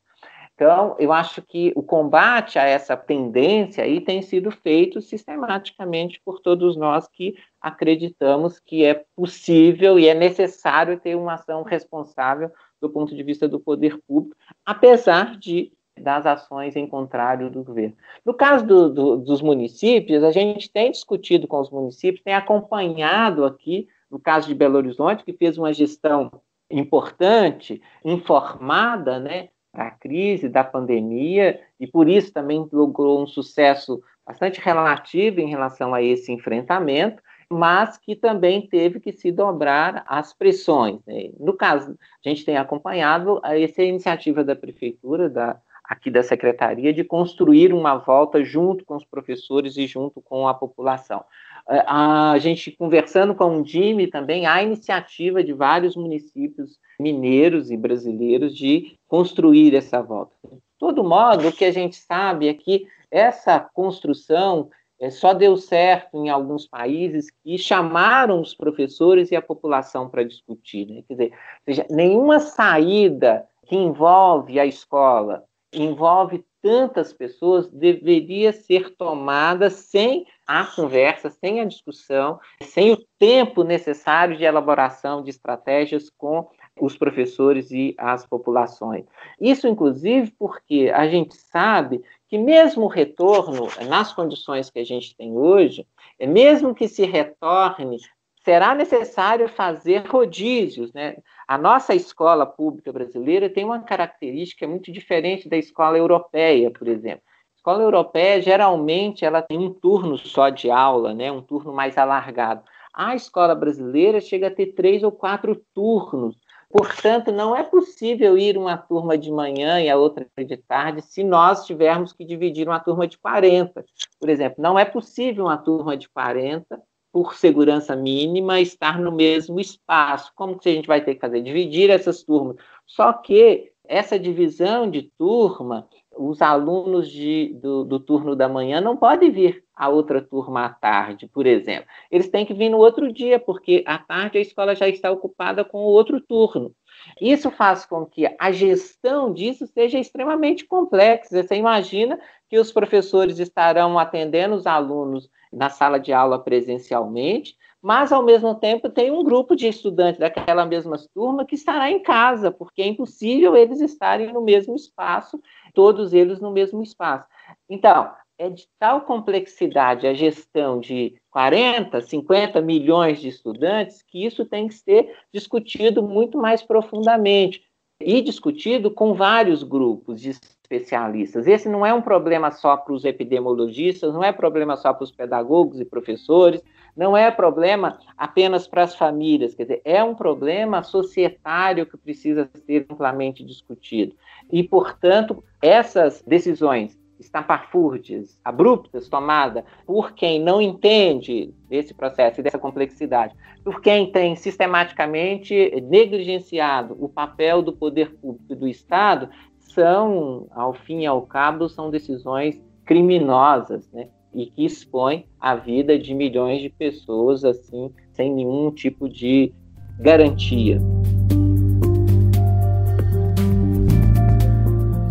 Então, 0.54 0.94
eu 0.98 1.10
acho 1.10 1.40
que 1.40 1.72
o 1.74 1.82
combate 1.82 2.58
a 2.58 2.64
essa 2.64 2.94
tendência 2.94 3.82
aí 3.82 4.02
tem 4.02 4.20
sido 4.20 4.50
feito 4.50 5.00
sistematicamente 5.00 6.20
por 6.22 6.40
todos 6.40 6.76
nós 6.76 7.08
que 7.08 7.34
acreditamos 7.58 8.58
que 8.58 8.84
é 8.84 9.06
possível 9.16 9.98
e 9.98 10.06
é 10.06 10.12
necessário 10.12 11.00
ter 11.00 11.14
uma 11.14 11.34
ação 11.34 11.62
responsável 11.62 12.50
do 12.80 12.90
ponto 12.90 13.14
de 13.14 13.22
vista 13.22 13.48
do 13.48 13.60
poder 13.60 13.98
público, 14.06 14.36
apesar 14.64 15.38
de 15.38 15.72
das 15.98 16.26
ações 16.26 16.76
em 16.76 16.86
contrário 16.86 17.50
do 17.50 17.64
governo. 17.64 17.96
No 18.24 18.34
caso 18.34 18.66
do, 18.66 18.92
do, 18.92 19.16
dos 19.16 19.40
municípios, 19.40 20.22
a 20.22 20.30
gente 20.30 20.70
tem 20.70 20.90
discutido 20.90 21.48
com 21.48 21.58
os 21.58 21.70
municípios, 21.70 22.22
tem 22.22 22.34
acompanhado 22.34 23.44
aqui, 23.44 23.88
no 24.10 24.18
caso 24.18 24.46
de 24.46 24.54
Belo 24.54 24.76
Horizonte, 24.76 25.24
que 25.24 25.32
fez 25.32 25.56
uma 25.56 25.72
gestão 25.72 26.30
importante, 26.70 27.80
informada, 28.04 29.18
né, 29.18 29.48
da 29.74 29.90
crise, 29.90 30.48
da 30.48 30.64
pandemia, 30.64 31.60
e 31.78 31.86
por 31.86 32.08
isso 32.08 32.32
também 32.32 32.66
logrou 32.72 33.22
um 33.22 33.26
sucesso 33.26 34.02
bastante 34.26 34.60
relativo 34.60 35.40
em 35.40 35.48
relação 35.48 35.94
a 35.94 36.02
esse 36.02 36.32
enfrentamento, 36.32 37.22
mas 37.52 37.96
que 37.96 38.16
também 38.16 38.66
teve 38.66 39.00
que 39.00 39.12
se 39.12 39.30
dobrar 39.30 40.04
às 40.06 40.32
pressões. 40.32 40.98
Né? 41.06 41.30
No 41.38 41.52
caso, 41.52 41.96
a 42.24 42.28
gente 42.28 42.44
tem 42.44 42.56
acompanhado 42.56 43.40
essa 43.44 43.82
iniciativa 43.82 44.42
da 44.42 44.56
prefeitura, 44.56 45.28
da, 45.28 45.60
aqui 45.84 46.10
da 46.10 46.22
secretaria, 46.22 46.92
de 46.92 47.04
construir 47.04 47.72
uma 47.72 47.96
volta 47.96 48.44
junto 48.44 48.84
com 48.84 48.96
os 48.96 49.04
professores 49.04 49.76
e 49.76 49.86
junto 49.86 50.20
com 50.20 50.48
a 50.48 50.54
população. 50.54 51.24
A 51.68 52.36
gente 52.38 52.70
conversando 52.70 53.34
com 53.34 53.58
o 53.58 53.62
DIME 53.62 54.06
também, 54.06 54.46
há 54.46 54.62
iniciativa 54.62 55.42
de 55.42 55.52
vários 55.52 55.96
municípios 55.96 56.78
mineiros 56.98 57.70
e 57.70 57.76
brasileiros 57.76 58.56
de 58.56 58.96
construir 59.08 59.74
essa 59.74 60.00
volta. 60.00 60.32
De 60.44 60.58
todo 60.78 61.02
modo, 61.02 61.48
o 61.48 61.52
que 61.52 61.64
a 61.64 61.72
gente 61.72 61.96
sabe 61.96 62.48
é 62.48 62.54
que 62.54 62.86
essa 63.10 63.58
construção 63.58 64.70
é, 65.00 65.10
só 65.10 65.34
deu 65.34 65.56
certo 65.56 66.16
em 66.16 66.30
alguns 66.30 66.66
países 66.66 67.30
que 67.42 67.58
chamaram 67.58 68.40
os 68.40 68.54
professores 68.54 69.30
e 69.30 69.36
a 69.36 69.42
população 69.42 70.08
para 70.08 70.24
discutir. 70.24 70.86
Né? 70.86 71.02
Quer 71.06 71.14
dizer, 71.14 71.32
seja, 71.64 71.86
nenhuma 71.90 72.40
saída 72.40 73.46
que 73.66 73.76
envolve 73.76 74.58
a 74.58 74.64
escola, 74.64 75.44
envolve 75.72 76.44
tantas 76.62 77.12
pessoas, 77.12 77.68
deveria 77.68 78.52
ser 78.52 78.96
tomada 78.96 79.70
sem 79.70 80.26
a 80.46 80.64
conversa, 80.64 81.30
sem 81.30 81.60
a 81.60 81.64
discussão, 81.64 82.40
sem 82.62 82.92
o 82.92 82.98
tempo 83.18 83.62
necessário 83.62 84.36
de 84.36 84.44
elaboração 84.44 85.22
de 85.22 85.30
estratégias 85.30 86.10
com 86.10 86.48
os 86.80 86.96
professores 86.96 87.70
e 87.70 87.94
as 87.98 88.26
populações. 88.26 89.04
Isso, 89.40 89.66
inclusive, 89.66 90.32
porque 90.38 90.92
a 90.94 91.08
gente 91.08 91.34
sabe 91.34 92.02
que 92.28 92.38
mesmo 92.38 92.84
o 92.84 92.88
retorno, 92.88 93.68
nas 93.88 94.12
condições 94.12 94.68
que 94.68 94.78
a 94.78 94.84
gente 94.84 95.16
tem 95.16 95.36
hoje, 95.36 95.86
mesmo 96.20 96.74
que 96.74 96.88
se 96.88 97.04
retorne 97.04 97.98
será 98.46 98.76
necessário 98.76 99.48
fazer 99.48 100.06
rodízios. 100.06 100.92
Né? 100.92 101.16
A 101.48 101.58
nossa 101.58 101.94
escola 101.94 102.46
pública 102.46 102.92
brasileira 102.92 103.50
tem 103.50 103.64
uma 103.64 103.80
característica 103.80 104.68
muito 104.68 104.92
diferente 104.92 105.48
da 105.48 105.56
escola 105.56 105.98
europeia, 105.98 106.70
por 106.70 106.86
exemplo. 106.86 107.22
A 107.26 107.56
escola 107.56 107.82
europeia, 107.82 108.40
geralmente, 108.40 109.24
ela 109.24 109.42
tem 109.42 109.58
um 109.58 109.74
turno 109.74 110.16
só 110.16 110.48
de 110.48 110.70
aula, 110.70 111.12
né? 111.12 111.32
um 111.32 111.42
turno 111.42 111.72
mais 111.72 111.98
alargado. 111.98 112.62
A 112.94 113.16
escola 113.16 113.52
brasileira 113.52 114.20
chega 114.20 114.46
a 114.46 114.54
ter 114.54 114.66
três 114.74 115.02
ou 115.02 115.10
quatro 115.10 115.60
turnos. 115.74 116.36
Portanto, 116.68 117.30
não 117.30 117.56
é 117.56 117.62
possível 117.62 118.36
ir 118.36 118.58
uma 118.58 118.76
turma 118.76 119.16
de 119.16 119.30
manhã 119.30 119.80
e 119.80 119.88
a 119.88 119.96
outra 119.96 120.26
de 120.36 120.56
tarde 120.56 121.00
se 121.00 121.22
nós 121.22 121.64
tivermos 121.64 122.12
que 122.12 122.24
dividir 122.24 122.68
uma 122.68 122.80
turma 122.80 123.06
de 123.06 123.16
40. 123.18 123.84
Por 124.18 124.28
exemplo, 124.28 124.62
não 124.62 124.78
é 124.78 124.84
possível 124.84 125.44
uma 125.44 125.56
turma 125.56 125.96
de 125.96 126.08
40 126.08 126.82
por 127.12 127.34
segurança 127.34 127.96
mínima, 127.96 128.60
estar 128.60 128.98
no 129.00 129.10
mesmo 129.10 129.58
espaço. 129.58 130.32
Como 130.34 130.58
que 130.58 130.68
a 130.68 130.72
gente 130.72 130.88
vai 130.88 131.02
ter 131.02 131.14
que 131.14 131.20
fazer? 131.20 131.40
Dividir 131.40 131.88
essas 131.88 132.22
turmas. 132.22 132.56
Só 132.84 133.12
que 133.12 133.72
essa 133.84 134.18
divisão 134.18 134.90
de 134.90 135.10
turma, 135.16 135.88
os 136.18 136.42
alunos 136.42 137.10
de, 137.10 137.54
do, 137.60 137.84
do, 137.84 138.00
turno 138.00 138.34
da 138.34 138.48
manhã 138.48 138.80
não 138.80 138.96
podem 138.96 139.30
vir 139.30 139.64
a 139.74 139.88
outra 139.88 140.22
turma 140.22 140.64
à 140.64 140.68
tarde, 140.70 141.28
por 141.28 141.46
exemplo. 141.46 141.86
Eles 142.10 142.28
têm 142.28 142.46
que 142.46 142.54
vir 142.54 142.68
no 142.68 142.78
outro 142.78 143.12
dia, 143.12 143.38
porque 143.38 143.84
à 143.86 143.98
tarde 143.98 144.38
a 144.38 144.40
escola 144.40 144.74
já 144.74 144.88
está 144.88 145.10
ocupada 145.10 145.64
com 145.64 145.78
o 145.78 145.90
outro 145.90 146.20
turno. 146.20 146.72
Isso 147.20 147.50
faz 147.50 147.84
com 147.84 148.06
que 148.06 148.26
a 148.38 148.50
gestão 148.50 149.32
disso 149.32 149.66
seja 149.66 149.98
extremamente 149.98 150.64
complexa. 150.64 151.42
Você 151.42 151.54
imagina 151.54 152.18
que 152.48 152.58
os 152.58 152.72
professores 152.72 153.38
estarão 153.38 153.98
atendendo 153.98 154.54
os 154.54 154.66
alunos 154.66 155.28
na 155.52 155.70
sala 155.70 155.98
de 155.98 156.12
aula 156.12 156.42
presencialmente, 156.42 157.56
mas 157.80 158.10
ao 158.10 158.22
mesmo 158.22 158.54
tempo 158.54 158.90
tem 158.90 159.10
um 159.10 159.22
grupo 159.22 159.54
de 159.54 159.68
estudantes 159.68 160.18
daquela 160.18 160.66
mesma 160.66 160.96
turma 161.14 161.46
que 161.46 161.54
estará 161.54 161.90
em 161.90 162.02
casa, 162.02 162.50
porque 162.50 162.82
é 162.82 162.86
impossível 162.86 163.56
eles 163.56 163.80
estarem 163.80 164.32
no 164.32 164.42
mesmo 164.42 164.74
espaço, 164.74 165.40
todos 165.76 166.14
eles 166.14 166.40
no 166.40 166.50
mesmo 166.50 166.82
espaço. 166.82 167.26
Então, 167.68 168.10
é 168.38 168.48
de 168.48 168.66
tal 168.78 169.02
complexidade 169.02 170.06
a 170.06 170.14
gestão 170.14 170.80
de 170.80 171.14
40, 171.30 172.00
50 172.00 172.62
milhões 172.62 173.20
de 173.20 173.28
estudantes 173.28 174.02
que 174.02 174.24
isso 174.24 174.44
tem 174.46 174.68
que 174.68 174.74
ser 174.74 175.14
discutido 175.32 176.02
muito 176.02 176.38
mais 176.38 176.62
profundamente 176.62 177.62
e 178.00 178.20
discutido 178.22 178.90
com 178.90 179.14
vários 179.14 179.62
grupos 179.62 180.20
de 180.20 180.30
especialistas. 180.66 181.46
Esse 181.46 181.68
não 181.68 181.86
é 181.86 181.94
um 181.94 182.02
problema 182.02 182.50
só 182.50 182.76
para 182.76 182.92
os 182.92 183.04
epidemiologistas, 183.04 184.12
não 184.12 184.22
é 184.22 184.32
problema 184.32 184.76
só 184.76 184.92
para 184.92 185.04
os 185.04 185.12
pedagogos 185.12 185.80
e 185.80 185.84
professores, 185.84 186.62
não 186.96 187.16
é 187.16 187.30
problema 187.30 187.98
apenas 188.16 188.66
para 188.66 188.82
as 188.82 188.96
famílias, 188.96 189.54
quer 189.54 189.64
dizer, 189.64 189.82
é 189.84 190.02
um 190.02 190.14
problema 190.14 190.82
societário 190.82 191.86
que 191.86 191.96
precisa 191.96 192.48
ser 192.66 192.86
amplamente 192.90 193.44
discutido. 193.44 194.14
E, 194.50 194.62
portanto, 194.64 195.44
essas 195.62 196.22
decisões 196.26 196.98
estapafúrdias, 197.18 198.38
abruptas, 198.44 199.08
tomada 199.08 199.64
por 199.86 200.12
quem 200.12 200.40
não 200.40 200.60
entende 200.60 201.52
desse 201.68 201.94
processo 201.94 202.40
e 202.40 202.42
dessa 202.42 202.58
complexidade, 202.58 203.34
por 203.64 203.80
quem 203.80 204.10
tem 204.10 204.36
sistematicamente 204.36 205.80
negligenciado 205.82 206.96
o 206.98 207.08
papel 207.08 207.62
do 207.62 207.72
poder 207.72 208.14
público 208.16 208.52
e 208.52 208.54
do 208.54 208.68
Estado, 208.68 209.28
são, 209.76 210.46
ao 210.52 210.72
fim 210.72 211.02
e 211.02 211.06
ao 211.06 211.22
cabo, 211.22 211.68
são 211.68 211.90
decisões 211.90 212.58
criminosas, 212.86 213.86
né? 213.92 214.08
E 214.34 214.46
que 214.46 214.64
expõem 214.64 215.26
a 215.38 215.54
vida 215.54 215.98
de 215.98 216.14
milhões 216.14 216.62
de 216.62 216.70
pessoas, 216.70 217.44
assim, 217.44 217.92
sem 218.14 218.32
nenhum 218.32 218.70
tipo 218.70 219.08
de 219.08 219.52
garantia. 220.00 220.80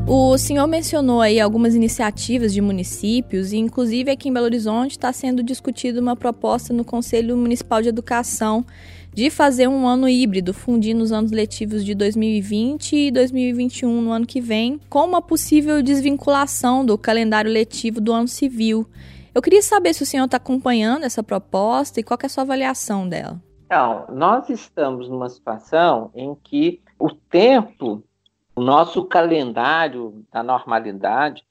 O 0.08 0.38
senhor 0.38 0.68
mencionou 0.68 1.22
aí 1.22 1.40
algumas 1.40 1.76
iniciativas 1.76 2.54
de 2.54 2.62
municípios 2.62 3.54
e, 3.54 3.58
inclusive, 3.58 4.12
aqui 4.12 4.30
em 4.30 4.34
Belo 4.34 4.46
Horizonte 4.46 4.92
está 4.92 5.12
sendo 5.12 5.42
discutida 5.42 6.00
uma 6.00 6.16
proposta 6.16 6.74
no 6.74 6.84
Conselho 6.84 7.38
Municipal 7.38 7.82
de 7.82 7.90
Educação 7.90 8.66
de 9.16 9.30
fazer 9.30 9.70
um 9.70 9.88
ano 9.88 10.10
híbrido, 10.10 10.54
fundindo 10.54 11.02
os 11.02 11.14
anos 11.14 11.32
letivos 11.32 11.86
de 11.86 11.96
2020 11.96 13.08
e 13.08 13.12
2021 13.12 14.02
no 14.02 14.12
ano 14.12 14.28
que 14.28 14.42
vem, 14.42 14.78
com 14.90 15.06
uma 15.06 15.22
possível 15.22 15.82
desvinculação 15.82 16.86
do 16.86 16.98
calendário 16.98 17.50
letivo 17.50 18.02
do 18.02 18.12
ano 18.12 18.28
civil. 18.28 18.86
Eu 19.34 19.42
queria 19.42 19.62
saber 19.62 19.94
se 19.94 20.04
o 20.04 20.06
senhor 20.06 20.26
está 20.26 20.36
acompanhando 20.36 21.06
essa 21.06 21.24
proposta 21.24 21.98
e 21.98 22.04
qual 22.04 22.20
é 22.22 22.26
a 22.26 22.30
sua 22.30 22.44
avaliação 22.44 23.08
dela. 23.08 23.42
Então, 23.66 24.06
nós 24.10 24.50
estamos 24.50 25.08
numa 25.08 25.30
situação 25.30 26.12
em 26.14 26.36
que 26.36 26.82
o 27.00 27.10
tempo 27.10 28.04
o 28.54 28.62
nosso 28.62 29.06
calendário 29.06 30.26
da 30.32 30.44
normalidade 30.44 31.42